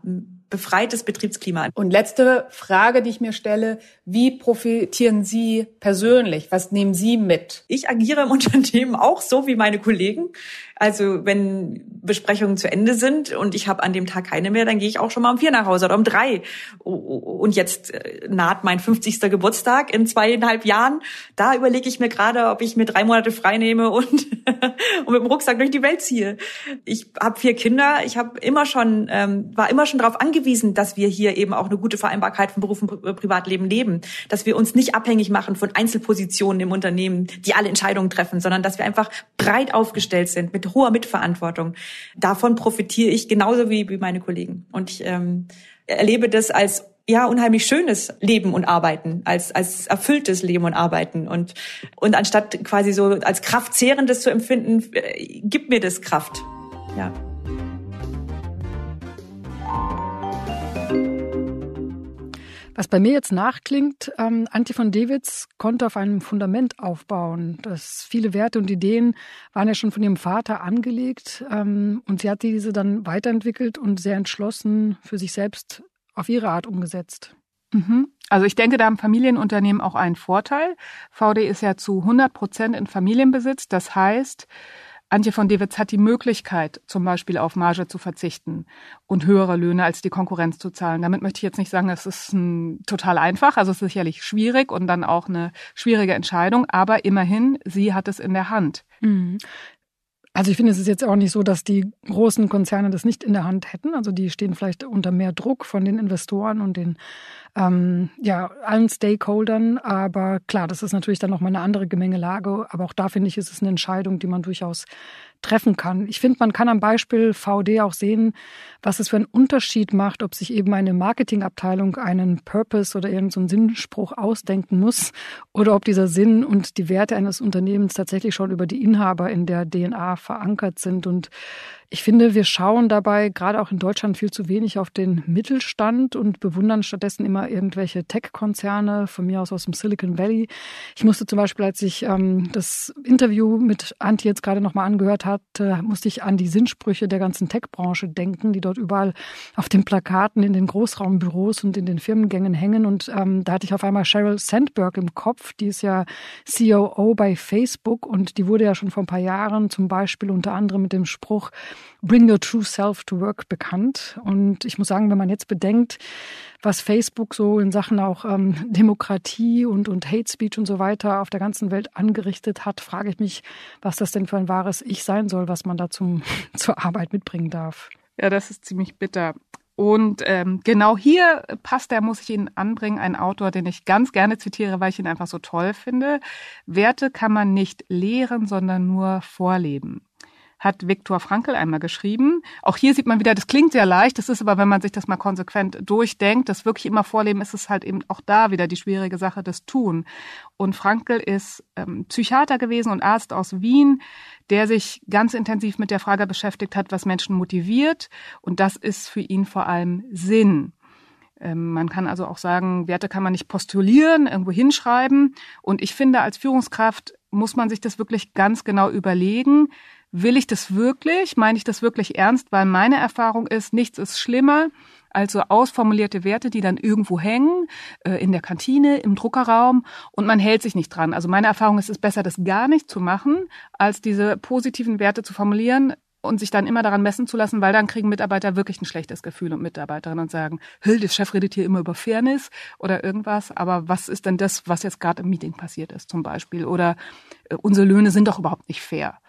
befreites 0.50 1.04
Betriebsklima. 1.04 1.70
Und 1.74 1.92
letzte 1.92 2.48
Frage, 2.50 3.02
die 3.02 3.10
ich 3.10 3.22
mir 3.22 3.34
stelle, 3.34 3.80
wie 4.06 4.32
profitieren 4.32 5.24
Sie 5.24 5.66
persönlich? 5.80 6.52
Was 6.52 6.72
nehmen 6.72 6.94
Sie 6.94 7.18
mit? 7.18 7.66
Ich 7.68 7.90
agiere 7.90 8.24
im 8.24 8.32
Unternehmen 8.32 8.96
auch 8.96 9.22
so 9.22 9.48
wie 9.48 9.56
meine 9.56 9.80
Kollegen. 9.80 10.30
Also 10.78 11.26
wenn 11.26 11.82
Besprechungen 12.02 12.58
zu 12.58 12.72
Ende 12.72 12.94
sind 12.94 13.32
und 13.32 13.56
ich 13.56 13.68
habe 13.68 13.82
an 13.82 13.94
dem 13.94 14.06
Tag 14.06 14.26
keine 14.26 14.52
mehr, 14.52 14.66
dann 14.66 14.78
gehe 14.78 14.90
ich 14.90 15.00
auch 15.00 15.10
schon 15.10 15.24
mal 15.24 15.32
um 15.32 15.38
vier 15.38 15.52
nach 15.52 15.66
Hause 15.66 15.86
oder 15.86 15.96
um 15.96 16.04
drei. 16.04 16.42
Und 16.80 17.56
jetzt 17.56 17.94
äh, 17.94 18.28
naht 18.30 18.64
mein 18.64 18.80
50. 18.80 19.22
Geburtstag 19.22 19.94
in 19.94 20.06
zweieinhalb 20.06 20.66
Jahren. 20.66 21.02
Da 21.38 21.56
überlege 21.56 21.88
ich 21.88 22.00
mir 22.00 22.10
gerade, 22.10 22.50
ob 22.50 22.62
ich 22.62 22.76
mir 22.76 22.86
drei 22.86 23.06
Monate 23.06 23.32
frei 23.32 23.58
nehme 23.58 23.90
und, 23.90 24.12
und 25.06 25.10
mit 25.10 25.22
dem 25.22 25.26
Rucksack 25.28 25.58
durch 25.60 25.72
die 25.72 25.82
Welt 25.82 26.02
ziehe. 26.02 26.38
Ich 26.84 27.08
habe 27.20 27.40
vier 27.40 27.56
Kinder. 27.56 28.00
Ich 28.06 28.18
habe 28.18 28.38
immer 28.40 28.66
schon 28.66 29.08
ähm, 29.10 29.52
war 29.56 29.70
immer 29.70 29.86
schon 29.86 30.00
darauf 30.00 30.20
angewiesen, 30.20 30.74
dass 30.74 30.98
wir 30.98 31.08
hier 31.08 31.38
eben 31.38 31.54
auch 31.54 31.68
eine 31.68 31.78
gute 31.78 31.98
Vereinbarkeit 31.98 32.52
von 32.52 32.60
Beruf 32.62 32.82
und 32.82 33.16
Privatleben 33.16 33.70
leben, 33.70 34.02
dass 34.28 34.46
wir 34.46 34.58
uns 34.58 34.76
nicht 34.76 34.94
abhängig 34.94 35.30
machen 35.30 35.56
von 35.56 35.74
Einzelpositionen 35.74 36.60
im 36.60 36.72
Unternehmen, 36.72 37.28
die 37.46 37.54
alle 37.54 37.70
Entscheidungen 37.70 38.10
treffen, 38.10 38.42
sondern 38.42 38.62
dass 38.62 38.78
wir 38.78 38.86
einfach 38.86 39.10
breit 39.38 39.74
aufgestellt 39.74 40.30
sind 40.30 40.52
mit 40.52 40.65
hoher 40.74 40.92
Mitverantwortung. 40.92 41.74
Davon 42.16 42.56
profitiere 42.56 43.10
ich 43.10 43.28
genauso 43.28 43.70
wie, 43.70 43.88
wie 43.90 43.98
meine 43.98 44.20
Kollegen. 44.20 44.66
Und 44.72 44.90
ich 44.90 45.06
ähm, 45.06 45.48
erlebe 45.88 46.30
das 46.30 46.52
als 46.52 46.86
ja 47.08 47.26
unheimlich 47.28 47.66
schönes 47.66 48.14
Leben 48.20 48.54
und 48.54 48.66
Arbeiten, 48.66 49.22
als 49.26 49.52
als 49.52 49.88
erfülltes 49.88 50.42
Leben 50.42 50.66
und 50.66 50.74
Arbeiten 50.74 51.28
und 51.28 51.54
und 51.96 52.16
anstatt 52.16 52.64
quasi 52.64 52.94
so 52.94 53.06
als 53.06 53.42
kraftzehrendes 53.42 54.22
zu 54.22 54.32
empfinden, 54.32 54.84
äh, 54.94 55.42
gibt 55.44 55.70
mir 55.70 55.80
das 55.80 56.02
Kraft. 56.02 56.42
Ja. 56.98 57.14
Was 62.76 62.90
bei 62.90 63.00
mir 63.00 63.14
jetzt 63.14 63.32
nachklingt, 63.32 64.12
ähm, 64.18 64.48
Antje 64.52 64.76
von 64.76 64.92
Dewitz 64.92 65.48
konnte 65.58 65.86
auf 65.86 65.96
einem 65.96 66.20
Fundament 66.20 66.78
aufbauen. 66.78 67.58
Das 67.62 68.06
viele 68.08 68.34
Werte 68.34 68.60
und 68.60 68.70
Ideen 68.70 69.16
waren 69.54 69.70
ja 69.70 69.74
schon 69.74 69.92
von 69.92 70.04
ihrem 70.04 70.18
Vater 70.18 70.62
angelegt 70.62 71.46
ähm, 71.50 72.04
und 72.06 72.22
sie 72.22 72.30
hat 72.30 72.44
diese 72.44 72.74
dann 72.74 73.06
weiterentwickelt 73.06 73.78
und 73.78 74.02
sehr 74.02 74.18
entschlossen 74.18 74.98
für 75.02 75.18
sich 75.18 75.32
selbst 75.32 75.84
auf 76.14 76.28
ihre 76.28 76.50
Art 76.50 76.68
umgesetzt. 76.68 77.34
Mhm. 77.72 78.10
Also 78.30 78.46
ich 78.46 78.56
denke, 78.56 78.76
da 78.76 78.86
haben 78.86 78.98
Familienunternehmen 78.98 79.82
auch 79.82 79.96
einen 79.96 80.16
Vorteil. 80.18 80.76
VD 81.12 81.48
ist 81.48 81.62
ja 81.62 81.78
zu 81.78 82.00
100 82.00 82.34
Prozent 82.34 82.76
in 82.76 82.88
Familienbesitz. 82.88 83.68
Das 83.70 83.96
heißt, 83.96 84.48
Antje 85.10 85.32
von 85.32 85.48
Dewitz 85.48 85.78
hat 85.78 85.92
die 85.92 85.98
Möglichkeit, 85.98 86.82
zum 86.88 87.06
Beispiel 87.06 87.38
auf 87.38 87.56
Marge 87.56 87.88
zu 87.88 87.98
verzichten 87.98 88.66
und 89.06 89.26
höhere 89.26 89.56
Löhne 89.56 89.84
als 89.84 90.02
die 90.02 90.10
Konkurrenz 90.10 90.58
zu 90.58 90.72
zahlen. 90.72 91.02
Damit 91.02 91.22
möchte 91.22 91.38
ich 91.38 91.44
jetzt 91.44 91.60
nicht 91.60 91.70
sagen, 91.70 91.90
es 91.90 92.06
ist 92.06 92.34
ein, 92.34 92.82
total 92.88 93.18
einfach. 93.18 93.58
Also 93.58 93.72
es 93.72 93.82
ist 93.82 93.88
sicherlich 93.90 94.24
schwierig 94.24 94.72
und 94.72 94.88
dann 94.88 95.04
auch 95.04 95.30
eine 95.30 95.52
schwierige 95.76 96.14
Entscheidung. 96.14 96.66
Aber 96.70 97.06
immerhin, 97.06 97.60
sie 97.66 97.94
hat 97.94 98.08
es 98.08 98.20
in 98.20 98.34
der 98.34 98.50
Hand. 98.50 98.84
Mhm. 99.02 99.38
Also 100.34 100.52
ich 100.52 100.58
finde, 100.58 100.74
es 100.74 100.80
ist 100.80 100.88
jetzt 100.88 101.04
auch 101.04 101.16
nicht 101.16 101.32
so, 101.32 101.44
dass 101.44 101.64
die 101.64 101.90
großen 102.08 102.50
Konzerne 102.50 102.90
das 102.90 103.06
nicht 103.06 103.24
in 103.24 103.32
der 103.32 103.46
Hand 103.46 103.72
hätten. 103.72 103.94
Also 103.96 104.12
die 104.12 104.30
stehen 104.30 104.54
vielleicht 104.54 104.84
unter 104.84 105.12
mehr 105.12 105.32
Druck 105.32 105.66
von 105.66 105.86
den 105.86 105.98
Investoren 105.98 106.60
und 106.60 106.76
den 106.76 106.98
ähm, 107.56 108.10
ja 108.22 108.52
allen 108.64 108.90
Stakeholdern. 108.90 109.78
Aber 109.78 110.40
klar, 110.48 110.68
das 110.68 110.84
ist 110.84 110.94
natürlich 110.94 111.20
dann 111.20 111.30
nochmal 111.30 111.50
eine 111.50 111.62
andere 111.62 111.88
Gemengelage. 111.88 112.68
Aber 112.70 112.84
auch 112.84 112.94
da 112.94 113.10
finde 113.10 113.28
ich, 113.28 113.38
ist 113.38 113.52
es 113.52 113.62
eine 113.62 113.70
Entscheidung, 113.70 114.20
die 114.20 114.28
man 114.28 114.42
durchaus 114.42 114.86
treffen 115.42 115.78
kann. 115.78 116.08
Ich 116.08 116.20
finde, 116.20 116.38
man 116.40 116.54
kann 116.54 116.70
am 116.70 116.80
Beispiel 116.80 117.34
VD 117.34 117.82
auch 117.82 117.94
sehen, 117.94 118.34
was 118.82 119.00
es 119.00 119.10
für 119.10 119.18
einen 119.18 119.26
Unterschied 119.26 119.94
macht, 119.94 120.24
ob 120.24 120.34
sich 120.34 120.52
eben 120.52 120.74
eine 120.74 120.94
Marketingabteilung 120.94 121.98
einen 121.98 122.42
Purpose 122.44 122.98
oder 122.98 123.10
irgendeinen 123.10 123.48
so 123.48 123.56
Sinnspruch 123.56 124.14
ausdenken 124.18 124.80
muss 124.80 125.12
oder 125.54 125.76
ob 125.76 125.86
dieser 125.86 126.08
Sinn 126.08 126.44
und 126.44 126.78
die 126.78 126.90
Werte 126.90 127.16
eines 127.16 127.42
Unternehmens 127.42 127.94
tatsächlich 127.94 128.34
schon 128.34 128.50
über 128.50 128.66
die 128.66 128.82
Inhaber 128.82 129.30
in 129.30 129.46
der 129.46 129.70
DNA 129.70 130.16
verankert 130.16 130.80
sind. 130.80 131.06
Und 131.06 131.30
ich 131.90 132.04
finde, 132.04 132.34
wir 132.34 132.44
schauen 132.44 132.90
dabei 132.90 133.30
gerade 133.30 133.62
auch 133.62 133.72
in 133.72 133.80
Deutschland 133.80 134.18
viel 134.18 134.32
zu 134.32 134.48
wenig 134.50 134.80
auf 134.80 134.90
den 134.90 135.24
Mittelstand 135.28 136.16
und 136.16 136.40
bewundern 136.40 136.84
stattdessen 136.84 137.26
immer 137.26 137.50
irgendwelche 137.50 138.06
Tech-Konzerne, 138.06 139.08
von 139.08 139.26
mir 139.26 139.42
aus 139.42 139.52
aus 139.52 139.66
dem 139.66 139.74
Silicon 139.74 140.18
Valley. 140.18 140.48
Ich 140.96 141.04
musste 141.04 141.26
zum 141.26 141.38
Beispiel, 141.38 141.66
als 141.66 141.82
ich 141.82 142.04
ähm, 142.04 142.52
das 142.52 142.94
Interview 143.04 143.58
mit 143.58 143.96
Antje 144.00 144.30
jetzt 144.30 144.44
gerade 144.44 144.62
nochmal 144.62 144.86
angehört 144.86 145.26
hatte, 145.26 145.80
musste 145.84 146.08
ich 146.08 146.24
an 146.24 146.38
die 146.38 146.48
Sinnsprüche 146.48 147.08
der 147.08 147.20
ganzen 147.20 147.50
Tech-Branche 147.50 148.08
denken, 148.08 148.54
die 148.54 148.62
dort 148.62 148.78
überall 148.78 149.14
auf 149.56 149.70
den 149.70 149.86
Plakaten 149.86 150.44
in 150.44 150.54
den 150.54 150.68
Großraumbüros 150.68 151.64
und 151.64 151.78
in 151.78 151.86
den 151.86 152.00
Firmengängen 152.00 152.54
hängen. 152.54 152.86
Und 152.86 153.12
ähm, 153.16 153.44
da 153.44 153.54
hatte 153.54 153.66
ich 153.66 153.74
auf 153.74 153.84
einmal 153.84 154.06
Sheryl 154.06 154.40
Sandberg 154.40 154.98
im 154.98 155.14
Kopf, 155.14 155.54
die 155.54 155.68
ist 155.68 155.82
ja 155.82 156.06
COO 156.46 157.16
bei 157.16 157.36
Facebook 157.36 158.06
und 158.06 158.38
die 158.38 158.48
wurde 158.48 158.64
ja 158.64 158.76
schon 158.76 158.92
vor 158.92 159.04
ein 159.04 159.08
paar 159.08 159.20
Jahren 159.20 159.70
zum 159.70 159.88
Beispiel 159.88 160.32
unter 160.32 160.54
anderem 160.54 160.84
mit 160.84 160.94
dem 160.94 161.06
Spruch, 161.06 161.52
Bring 162.02 162.30
Your 162.30 162.40
True 162.40 162.64
Self 162.64 163.04
to 163.06 163.20
Work 163.20 163.50
bekannt. 163.50 164.20
Und 164.24 164.66
ich 164.66 164.78
muss 164.78 164.88
sagen, 164.88 165.10
wenn 165.10 165.18
man 165.18 165.30
jetzt 165.30 165.48
bedenkt, 165.48 165.98
was 166.62 166.82
Facebook 166.82 167.34
so 167.34 167.60
in 167.60 167.72
Sachen 167.72 168.00
auch 168.00 168.26
ähm, 168.26 168.56
Demokratie 168.70 169.66
und, 169.66 169.88
und 169.88 170.12
Hate 170.12 170.32
Speech 170.32 170.58
und 170.58 170.66
so 170.66 170.80
weiter 170.80 171.22
auf 171.22 171.30
der 171.30 171.40
ganzen 171.40 171.72
Welt 171.72 171.96
angerichtet 171.96 172.66
hat, 172.66 172.82
frage 172.82 173.10
ich 173.10 173.20
mich, 173.20 173.44
was 173.82 173.96
das 173.96 174.12
denn 174.12 174.28
für 174.28 174.38
ein 174.38 174.50
wahres 174.50 174.82
Ich 174.82 175.04
sein 175.04 175.30
soll, 175.30 175.48
was 175.48 175.66
man 175.66 175.78
da 175.78 175.90
zum, 175.90 176.24
zur 176.56 176.84
Arbeit 176.84 177.14
mitbringen 177.14 177.50
darf. 177.50 177.90
Ja, 178.20 178.30
das 178.30 178.52
ist 178.52 178.66
ziemlich 178.66 178.98
bitter. 178.98 179.34
Und 179.76 180.24
ähm, 180.26 180.62
genau 180.64 180.98
hier 180.98 181.44
passt, 181.62 181.92
da 181.92 182.00
muss 182.00 182.22
ich 182.22 182.30
Ihnen 182.30 182.50
anbringen, 182.56 182.98
ein 182.98 183.18
Autor, 183.18 183.52
den 183.52 183.66
ich 183.66 183.84
ganz 183.84 184.14
gerne 184.14 184.38
zitiere, 184.38 184.80
weil 184.80 184.90
ich 184.90 185.00
ihn 185.00 185.08
einfach 185.08 185.28
so 185.28 185.38
toll 185.38 185.74
finde. 185.74 186.22
Werte 186.66 187.12
kann 187.12 187.34
man 187.34 187.54
nicht 187.54 187.84
lehren, 187.90 188.48
sondern 188.48 188.88
nur 188.88 189.22
vorleben 189.22 190.02
hat 190.60 190.88
Viktor 190.88 191.20
Frankl 191.20 191.56
einmal 191.56 191.80
geschrieben. 191.80 192.42
Auch 192.62 192.78
hier 192.78 192.94
sieht 192.94 193.08
man 193.08 193.20
wieder, 193.20 193.36
das 193.36 193.48
klingt 193.48 193.74
sehr 193.74 193.86
leicht, 193.86 194.18
das 194.18 194.30
ist 194.30 194.42
aber, 194.42 194.58
wenn 194.58 194.68
man 194.68 194.82
sich 194.82 194.92
das 194.92 195.08
mal 195.08 195.18
konsequent 195.18 195.78
durchdenkt, 195.82 196.50
das 196.50 196.66
wirklich 196.66 196.86
immer 196.86 197.04
vorleben, 197.04 197.42
ist 197.42 197.54
es 197.54 197.70
halt 197.70 197.84
eben 197.84 198.00
auch 198.08 198.22
da 198.26 198.52
wieder 198.52 198.68
die 198.68 198.78
schwierige 198.78 199.18
Sache, 199.18 199.44
das 199.44 199.66
Tun. 199.66 200.06
Und 200.58 200.76
Frankl 200.76 201.18
ist 201.18 201.64
ähm, 201.76 202.06
Psychiater 202.06 202.58
gewesen 202.58 202.92
und 202.92 203.04
Arzt 203.04 203.34
aus 203.34 203.62
Wien, 203.62 204.02
der 204.50 204.68
sich 204.68 205.02
ganz 205.10 205.34
intensiv 205.34 205.78
mit 205.78 205.92
der 205.92 206.00
Frage 206.00 206.28
beschäftigt 206.28 206.76
hat, 206.76 206.92
was 206.92 207.06
Menschen 207.06 207.36
motiviert. 207.36 208.10
Und 208.42 208.60
das 208.60 208.76
ist 208.76 209.10
für 209.10 209.22
ihn 209.22 209.46
vor 209.46 209.68
allem 209.68 210.06
Sinn. 210.12 210.74
Ähm, 211.40 211.72
man 211.72 211.90
kann 211.90 212.08
also 212.08 212.26
auch 212.26 212.38
sagen, 212.38 212.88
Werte 212.88 213.10
kann 213.10 213.24
man 213.24 213.34
nicht 213.34 213.48
postulieren, 213.48 214.28
irgendwo 214.28 214.52
hinschreiben. 214.52 215.36
Und 215.62 215.82
ich 215.82 215.94
finde, 215.94 216.22
als 216.22 216.38
Führungskraft 216.38 217.14
muss 217.32 217.56
man 217.56 217.70
sich 217.70 217.82
das 217.82 218.00
wirklich 218.00 218.34
ganz 218.34 218.64
genau 218.64 218.90
überlegen 218.90 219.68
will 220.12 220.38
ich 220.38 220.48
das 220.48 220.76
wirklich? 220.76 221.38
Meine 221.38 221.58
ich 221.58 221.64
das 221.64 221.82
wirklich 221.82 222.18
ernst? 222.18 222.52
Weil 222.52 222.66
meine 222.66 222.98
Erfahrung 222.98 223.48
ist, 223.48 223.74
nichts 223.74 223.98
ist 223.98 224.20
schlimmer 224.20 224.70
als 225.16 225.32
so 225.32 225.42
ausformulierte 225.42 226.24
Werte, 226.24 226.50
die 226.50 226.62
dann 226.62 226.78
irgendwo 226.78 227.20
hängen, 227.20 227.68
äh, 228.02 228.22
in 228.22 228.32
der 228.32 228.42
Kantine, 228.42 228.98
im 228.98 229.16
Druckerraum 229.16 229.86
und 230.12 230.26
man 230.26 230.40
hält 230.40 230.62
sich 230.62 230.76
nicht 230.76 230.90
dran. 230.90 231.14
Also 231.14 231.30
meine 231.30 231.48
Erfahrung 231.48 231.80
ist, 231.80 231.86
es 231.86 231.92
ist 231.92 232.02
besser, 232.02 232.22
das 232.22 232.36
gar 232.44 232.68
nicht 232.68 232.90
zu 232.90 233.00
machen, 233.00 233.48
als 233.74 234.02
diese 234.02 234.38
positiven 234.38 235.00
Werte 235.00 235.24
zu 235.24 235.34
formulieren 235.34 235.94
und 236.22 236.40
sich 236.40 236.52
dann 236.52 236.68
immer 236.68 236.84
daran 236.84 237.02
messen 237.02 237.28
zu 237.28 237.38
lassen, 237.38 237.62
weil 237.62 237.72
dann 237.72 237.88
kriegen 237.88 238.10
Mitarbeiter 238.10 238.56
wirklich 238.56 238.82
ein 238.82 238.86
schlechtes 238.86 239.24
Gefühl 239.24 239.54
und 239.54 239.62
Mitarbeiterinnen 239.62 240.24
und 240.24 240.32
sagen, 240.32 240.60
Hüll, 240.82 241.00
der 241.00 241.08
Chef 241.08 241.34
redet 241.34 241.54
hier 241.54 241.66
immer 241.66 241.80
über 241.80 241.94
Fairness 241.94 242.50
oder 242.80 243.04
irgendwas, 243.04 243.56
aber 243.56 243.88
was 243.88 244.10
ist 244.10 244.26
denn 244.26 244.38
das, 244.38 244.64
was 244.66 244.84
jetzt 244.84 245.00
gerade 245.00 245.24
im 245.24 245.30
Meeting 245.30 245.54
passiert 245.54 245.92
ist 245.92 246.10
zum 246.10 246.24
Beispiel? 246.24 246.66
Oder 246.66 246.96
äh, 247.50 247.56
unsere 247.56 247.86
Löhne 247.86 248.12
sind 248.12 248.28
doch 248.28 248.40
überhaupt 248.40 248.68
nicht 248.68 248.82
fair. 248.82 249.20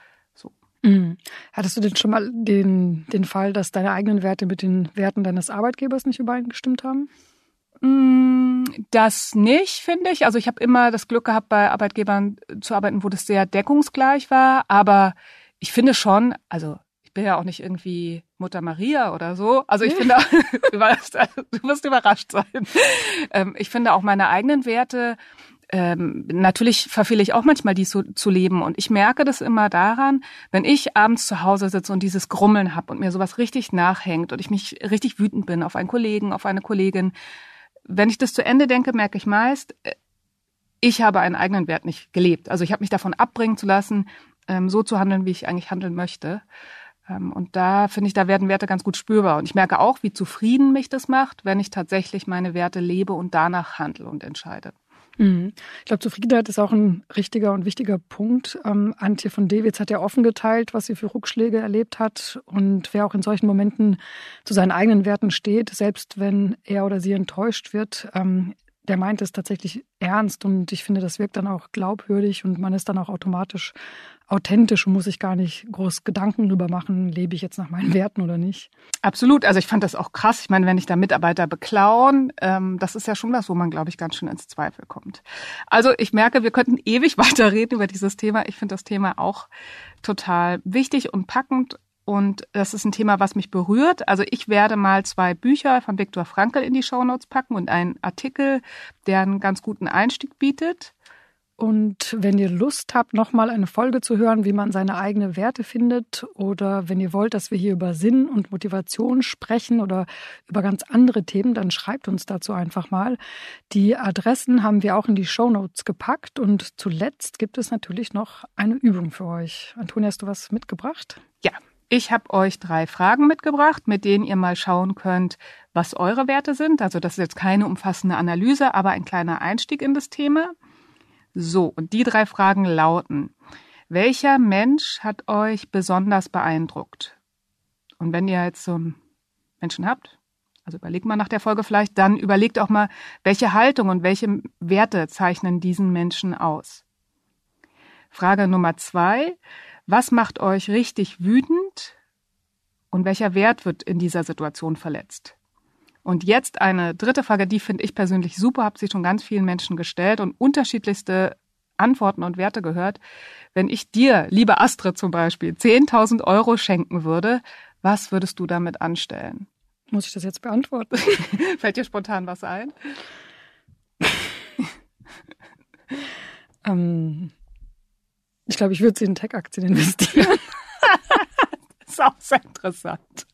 Mhm. 0.86 1.16
Hattest 1.52 1.76
du 1.76 1.80
denn 1.80 1.96
schon 1.96 2.12
mal 2.12 2.30
den, 2.32 3.06
den 3.12 3.24
Fall, 3.24 3.52
dass 3.52 3.72
deine 3.72 3.90
eigenen 3.90 4.22
Werte 4.22 4.46
mit 4.46 4.62
den 4.62 4.88
Werten 4.94 5.24
deines 5.24 5.50
Arbeitgebers 5.50 6.06
nicht 6.06 6.20
übereingestimmt 6.20 6.84
haben? 6.84 7.08
Mm, 7.80 8.64
das 8.92 9.34
nicht, 9.34 9.80
finde 9.80 10.10
ich. 10.10 10.24
Also 10.24 10.38
ich 10.38 10.46
habe 10.46 10.62
immer 10.62 10.92
das 10.92 11.08
Glück 11.08 11.24
gehabt, 11.24 11.48
bei 11.48 11.70
Arbeitgebern 11.70 12.36
zu 12.60 12.74
arbeiten, 12.74 13.02
wo 13.02 13.08
das 13.08 13.26
sehr 13.26 13.46
deckungsgleich 13.46 14.30
war. 14.30 14.64
Aber 14.68 15.14
ich 15.58 15.72
finde 15.72 15.92
schon, 15.92 16.34
also 16.48 16.78
ich 17.02 17.12
bin 17.12 17.24
ja 17.24 17.36
auch 17.36 17.44
nicht 17.44 17.60
irgendwie 17.60 18.22
Mutter 18.38 18.60
Maria 18.60 19.12
oder 19.12 19.34
so. 19.34 19.64
Also 19.66 19.84
ich 19.84 19.94
finde, 19.94 20.14
du 20.72 20.78
wirst 20.78 21.84
überrascht 21.84 22.30
sein. 22.30 22.44
Ähm, 23.32 23.56
ich 23.58 23.70
finde 23.70 23.92
auch 23.92 24.02
meine 24.02 24.28
eigenen 24.28 24.64
Werte 24.64 25.16
ähm, 25.70 26.26
natürlich 26.28 26.84
verfehle 26.84 27.22
ich 27.22 27.32
auch 27.32 27.42
manchmal 27.42 27.74
die 27.74 27.84
zu, 27.84 28.02
zu 28.14 28.30
leben. 28.30 28.62
Und 28.62 28.78
ich 28.78 28.90
merke 28.90 29.24
das 29.24 29.40
immer 29.40 29.68
daran, 29.68 30.22
wenn 30.52 30.64
ich 30.64 30.96
abends 30.96 31.26
zu 31.26 31.42
Hause 31.42 31.68
sitze 31.68 31.92
und 31.92 32.02
dieses 32.02 32.28
Grummeln 32.28 32.74
habe 32.74 32.92
und 32.92 33.00
mir 33.00 33.10
sowas 33.10 33.38
richtig 33.38 33.72
nachhängt 33.72 34.32
und 34.32 34.40
ich 34.40 34.50
mich 34.50 34.78
richtig 34.88 35.18
wütend 35.18 35.46
bin 35.46 35.62
auf 35.62 35.74
einen 35.74 35.88
Kollegen, 35.88 36.32
auf 36.32 36.46
eine 36.46 36.60
Kollegin. 36.60 37.12
Wenn 37.84 38.10
ich 38.10 38.18
das 38.18 38.32
zu 38.32 38.44
Ende 38.44 38.66
denke, 38.66 38.92
merke 38.92 39.18
ich 39.18 39.26
meist, 39.26 39.74
äh, 39.82 39.94
ich 40.80 41.02
habe 41.02 41.20
einen 41.20 41.34
eigenen 41.34 41.66
Wert 41.66 41.84
nicht 41.84 42.12
gelebt. 42.12 42.48
Also 42.48 42.62
ich 42.62 42.70
habe 42.70 42.82
mich 42.82 42.90
davon 42.90 43.14
abbringen 43.14 43.56
zu 43.56 43.66
lassen, 43.66 44.08
ähm, 44.46 44.68
so 44.68 44.82
zu 44.82 45.00
handeln, 45.00 45.26
wie 45.26 45.30
ich 45.30 45.48
eigentlich 45.48 45.70
handeln 45.70 45.94
möchte. 45.94 46.42
Ähm, 47.08 47.32
und 47.32 47.56
da 47.56 47.88
finde 47.88 48.08
ich, 48.08 48.14
da 48.14 48.28
werden 48.28 48.48
Werte 48.48 48.66
ganz 48.66 48.84
gut 48.84 48.96
spürbar. 48.96 49.38
Und 49.38 49.46
ich 49.46 49.54
merke 49.54 49.80
auch, 49.80 49.98
wie 50.02 50.12
zufrieden 50.12 50.72
mich 50.72 50.88
das 50.88 51.08
macht, 51.08 51.44
wenn 51.44 51.58
ich 51.58 51.70
tatsächlich 51.70 52.28
meine 52.28 52.54
Werte 52.54 52.78
lebe 52.78 53.14
und 53.14 53.34
danach 53.34 53.80
handle 53.80 54.06
und 54.06 54.22
entscheide. 54.22 54.72
Mhm. 55.18 55.52
Ich 55.80 55.84
glaube, 55.86 56.00
Zufriedenheit 56.00 56.48
ist 56.48 56.58
auch 56.58 56.72
ein 56.72 57.04
richtiger 57.16 57.52
und 57.52 57.64
wichtiger 57.64 57.98
Punkt. 57.98 58.58
Ähm, 58.64 58.94
Antje 58.98 59.30
von 59.30 59.48
Dewitz 59.48 59.80
hat 59.80 59.90
ja 59.90 60.00
offen 60.00 60.22
geteilt, 60.22 60.74
was 60.74 60.86
sie 60.86 60.94
für 60.94 61.14
Rückschläge 61.14 61.58
erlebt 61.58 61.98
hat. 61.98 62.40
Und 62.44 62.92
wer 62.92 63.06
auch 63.06 63.14
in 63.14 63.22
solchen 63.22 63.46
Momenten 63.46 63.98
zu 64.44 64.54
seinen 64.54 64.72
eigenen 64.72 65.04
Werten 65.04 65.30
steht, 65.30 65.70
selbst 65.70 66.18
wenn 66.18 66.56
er 66.64 66.84
oder 66.84 67.00
sie 67.00 67.12
enttäuscht 67.12 67.72
wird, 67.72 68.08
ähm, 68.14 68.54
der 68.88 68.96
meint 68.96 69.22
es 69.22 69.32
tatsächlich 69.32 69.84
ernst. 69.98 70.44
Und 70.44 70.72
ich 70.72 70.84
finde, 70.84 71.00
das 71.00 71.18
wirkt 71.18 71.36
dann 71.36 71.46
auch 71.46 71.72
glaubwürdig 71.72 72.44
und 72.44 72.58
man 72.58 72.72
ist 72.72 72.88
dann 72.88 72.98
auch 72.98 73.08
automatisch 73.08 73.72
authentisch 74.28 74.86
und 74.86 74.92
muss 74.92 75.04
sich 75.04 75.18
gar 75.18 75.36
nicht 75.36 75.66
groß 75.70 76.02
Gedanken 76.02 76.48
drüber 76.48 76.66
machen, 76.68 77.08
lebe 77.08 77.36
ich 77.36 77.42
jetzt 77.42 77.58
nach 77.58 77.70
meinen 77.70 77.94
Werten 77.94 78.22
oder 78.22 78.38
nicht. 78.38 78.70
Absolut. 79.02 79.44
Also 79.44 79.58
ich 79.58 79.66
fand 79.66 79.84
das 79.84 79.94
auch 79.94 80.12
krass. 80.12 80.40
Ich 80.40 80.50
meine, 80.50 80.66
wenn 80.66 80.78
ich 80.78 80.86
da 80.86 80.96
Mitarbeiter 80.96 81.46
beklauen, 81.46 82.32
ähm, 82.40 82.78
das 82.80 82.96
ist 82.96 83.06
ja 83.06 83.14
schon 83.14 83.32
was, 83.32 83.48
wo 83.48 83.54
man, 83.54 83.70
glaube 83.70 83.88
ich, 83.88 83.96
ganz 83.96 84.16
schön 84.16 84.28
ins 84.28 84.48
Zweifel 84.48 84.84
kommt. 84.86 85.22
Also 85.68 85.92
ich 85.98 86.12
merke, 86.12 86.42
wir 86.42 86.50
könnten 86.50 86.78
ewig 86.84 87.18
weiterreden 87.18 87.76
über 87.76 87.86
dieses 87.86 88.16
Thema. 88.16 88.48
Ich 88.48 88.56
finde 88.56 88.74
das 88.74 88.82
Thema 88.82 89.14
auch 89.16 89.48
total 90.02 90.60
wichtig 90.64 91.12
und 91.12 91.26
packend. 91.26 91.78
Und 92.04 92.46
das 92.52 92.72
ist 92.72 92.84
ein 92.84 92.92
Thema, 92.92 93.18
was 93.18 93.34
mich 93.34 93.50
berührt. 93.50 94.08
Also 94.08 94.22
ich 94.30 94.48
werde 94.48 94.76
mal 94.76 95.04
zwei 95.04 95.34
Bücher 95.34 95.82
von 95.82 95.98
Viktor 95.98 96.24
Frankl 96.24 96.62
in 96.62 96.72
die 96.72 96.84
Shownotes 96.84 97.26
packen 97.26 97.56
und 97.56 97.68
einen 97.68 97.98
Artikel, 98.00 98.60
der 99.06 99.20
einen 99.20 99.40
ganz 99.40 99.60
guten 99.60 99.88
Einstieg 99.88 100.38
bietet. 100.38 100.94
Und 101.56 102.14
wenn 102.18 102.36
ihr 102.36 102.50
Lust 102.50 102.94
habt, 102.94 103.14
nochmal 103.14 103.48
eine 103.48 103.66
Folge 103.66 104.02
zu 104.02 104.18
hören, 104.18 104.44
wie 104.44 104.52
man 104.52 104.72
seine 104.72 104.98
eigenen 104.98 105.36
Werte 105.36 105.64
findet, 105.64 106.26
oder 106.34 106.90
wenn 106.90 107.00
ihr 107.00 107.14
wollt, 107.14 107.32
dass 107.32 107.50
wir 107.50 107.56
hier 107.56 107.72
über 107.72 107.94
Sinn 107.94 108.26
und 108.28 108.52
Motivation 108.52 109.22
sprechen 109.22 109.80
oder 109.80 110.04
über 110.48 110.60
ganz 110.60 110.82
andere 110.82 111.24
Themen, 111.24 111.54
dann 111.54 111.70
schreibt 111.70 112.08
uns 112.08 112.26
dazu 112.26 112.52
einfach 112.52 112.90
mal. 112.90 113.16
Die 113.72 113.96
Adressen 113.96 114.62
haben 114.62 114.82
wir 114.82 114.96
auch 114.98 115.06
in 115.06 115.14
die 115.14 115.24
Show 115.24 115.48
Notes 115.48 115.86
gepackt. 115.86 116.38
Und 116.38 116.78
zuletzt 116.78 117.38
gibt 117.38 117.56
es 117.56 117.70
natürlich 117.70 118.12
noch 118.12 118.44
eine 118.54 118.74
Übung 118.74 119.10
für 119.10 119.24
euch. 119.24 119.74
Antonia, 119.78 120.08
hast 120.08 120.20
du 120.20 120.26
was 120.26 120.52
mitgebracht? 120.52 121.22
Ja, 121.42 121.52
ich 121.88 122.10
habe 122.10 122.34
euch 122.34 122.58
drei 122.58 122.86
Fragen 122.86 123.26
mitgebracht, 123.28 123.88
mit 123.88 124.04
denen 124.04 124.24
ihr 124.24 124.36
mal 124.36 124.56
schauen 124.56 124.94
könnt, 124.94 125.38
was 125.72 125.94
eure 125.94 126.28
Werte 126.28 126.54
sind. 126.54 126.82
Also 126.82 127.00
das 127.00 127.12
ist 127.12 127.18
jetzt 127.18 127.36
keine 127.36 127.64
umfassende 127.64 128.16
Analyse, 128.16 128.74
aber 128.74 128.90
ein 128.90 129.06
kleiner 129.06 129.40
Einstieg 129.40 129.80
in 129.80 129.94
das 129.94 130.10
Thema. 130.10 130.50
So, 131.38 131.66
und 131.66 131.92
die 131.92 132.02
drei 132.02 132.24
Fragen 132.24 132.64
lauten, 132.64 133.34
welcher 133.90 134.38
Mensch 134.38 135.00
hat 135.00 135.28
euch 135.28 135.70
besonders 135.70 136.30
beeindruckt? 136.30 137.18
Und 137.98 138.14
wenn 138.14 138.26
ihr 138.26 138.42
jetzt 138.42 138.64
so 138.64 138.76
einen 138.76 138.94
Menschen 139.60 139.86
habt, 139.86 140.18
also 140.64 140.78
überlegt 140.78 141.04
mal 141.04 141.16
nach 141.16 141.28
der 141.28 141.38
Folge 141.38 141.62
vielleicht, 141.62 141.98
dann 141.98 142.16
überlegt 142.16 142.58
auch 142.58 142.70
mal, 142.70 142.88
welche 143.22 143.52
Haltung 143.52 143.90
und 143.90 144.02
welche 144.02 144.40
Werte 144.60 145.08
zeichnen 145.08 145.60
diesen 145.60 145.92
Menschen 145.92 146.32
aus. 146.32 146.86
Frage 148.08 148.48
Nummer 148.48 148.78
zwei, 148.78 149.36
was 149.86 150.12
macht 150.12 150.40
euch 150.40 150.70
richtig 150.70 151.22
wütend 151.22 151.98
und 152.88 153.04
welcher 153.04 153.34
Wert 153.34 153.66
wird 153.66 153.82
in 153.82 153.98
dieser 153.98 154.24
Situation 154.24 154.74
verletzt? 154.74 155.36
Und 156.06 156.22
jetzt 156.22 156.60
eine 156.60 156.94
dritte 156.94 157.24
Frage, 157.24 157.48
die 157.48 157.58
finde 157.58 157.82
ich 157.82 157.92
persönlich 157.92 158.36
super, 158.36 158.62
habe 158.62 158.78
sie 158.78 158.86
schon 158.86 159.02
ganz 159.02 159.24
vielen 159.24 159.44
Menschen 159.44 159.76
gestellt 159.76 160.20
und 160.20 160.36
unterschiedlichste 160.38 161.36
Antworten 161.78 162.22
und 162.22 162.36
Werte 162.36 162.62
gehört. 162.62 163.00
Wenn 163.54 163.68
ich 163.68 163.90
dir, 163.90 164.28
liebe 164.30 164.60
Astrid 164.60 164.96
zum 164.96 165.10
Beispiel, 165.10 165.54
10.000 165.54 166.22
Euro 166.22 166.56
schenken 166.58 167.02
würde, 167.02 167.42
was 167.82 168.12
würdest 168.12 168.38
du 168.38 168.46
damit 168.46 168.80
anstellen? 168.80 169.48
Muss 169.90 170.06
ich 170.06 170.12
das 170.12 170.22
jetzt 170.22 170.42
beantworten? 170.42 170.96
Fällt 171.58 171.76
dir 171.76 171.82
spontan 171.82 172.28
was 172.28 172.44
ein? 172.44 172.72
ähm, 176.64 177.32
ich 178.44 178.56
glaube, 178.56 178.74
ich 178.74 178.80
würde 178.80 178.96
sie 178.96 179.06
in 179.06 179.16
Tech-Aktien 179.16 179.66
investieren. 179.66 180.38
das 181.80 181.88
ist 181.88 182.00
auch 182.00 182.14
sehr 182.20 182.44
interessant. 182.44 183.26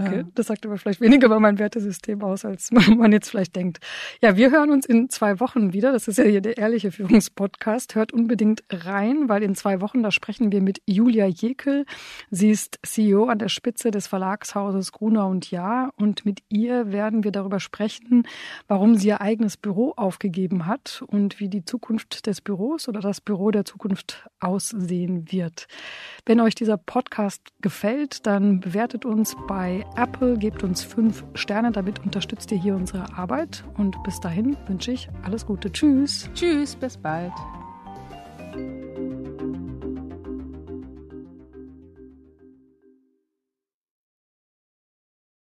Okay, 0.00 0.24
das 0.36 0.46
sagt 0.46 0.64
aber 0.64 0.78
vielleicht 0.78 1.00
weniger 1.00 1.26
über 1.26 1.40
mein 1.40 1.58
Wertesystem 1.58 2.22
aus, 2.22 2.44
als 2.44 2.70
man 2.70 3.10
jetzt 3.10 3.30
vielleicht 3.30 3.56
denkt. 3.56 3.78
Ja, 4.22 4.36
wir 4.36 4.52
hören 4.52 4.70
uns 4.70 4.86
in 4.86 5.10
zwei 5.10 5.40
Wochen 5.40 5.72
wieder. 5.72 5.90
Das 5.90 6.06
ist 6.06 6.18
ja 6.18 6.24
hier 6.24 6.40
der 6.40 6.56
ehrliche 6.56 6.92
Führungspodcast. 6.92 7.96
Hört 7.96 8.12
unbedingt 8.12 8.62
rein, 8.70 9.28
weil 9.28 9.42
in 9.42 9.56
zwei 9.56 9.80
Wochen, 9.80 10.04
da 10.04 10.12
sprechen 10.12 10.52
wir 10.52 10.62
mit 10.62 10.80
Julia 10.86 11.26
Jekel. 11.26 11.84
Sie 12.30 12.50
ist 12.50 12.78
CEO 12.84 13.24
an 13.24 13.40
der 13.40 13.48
Spitze 13.48 13.90
des 13.90 14.06
Verlagshauses 14.06 14.92
Gruner 14.92 15.26
und 15.26 15.50
Jahr. 15.50 15.92
Und 15.96 16.24
mit 16.24 16.42
ihr 16.48 16.92
werden 16.92 17.24
wir 17.24 17.32
darüber 17.32 17.58
sprechen, 17.58 18.22
warum 18.68 18.94
sie 18.94 19.08
ihr 19.08 19.20
eigenes 19.20 19.56
Büro 19.56 19.94
aufgegeben 19.96 20.66
hat 20.66 21.02
und 21.08 21.40
wie 21.40 21.48
die 21.48 21.64
Zukunft 21.64 22.26
des 22.28 22.40
Büros 22.40 22.88
oder 22.88 23.00
das 23.00 23.20
Büro 23.20 23.50
der 23.50 23.64
Zukunft 23.64 24.28
aussehen 24.38 25.32
wird. 25.32 25.66
Wenn 26.24 26.40
euch 26.40 26.54
dieser 26.54 26.76
Podcast 26.76 27.42
gefällt, 27.60 28.26
dann 28.26 28.60
bewertet 28.60 29.04
uns 29.04 29.34
bei 29.48 29.84
Apple, 29.96 30.38
gebt 30.38 30.62
uns 30.62 30.82
fünf 30.82 31.24
Sterne, 31.34 31.72
damit 31.72 32.04
unterstützt 32.04 32.50
ihr 32.52 32.58
hier 32.58 32.74
unsere 32.74 33.16
Arbeit. 33.16 33.64
Und 33.76 34.02
bis 34.04 34.20
dahin 34.20 34.56
wünsche 34.66 34.92
ich 34.92 35.08
alles 35.22 35.46
Gute. 35.46 35.72
Tschüss. 35.72 36.30
Tschüss, 36.34 36.76
bis 36.76 36.96
bald. 36.96 37.32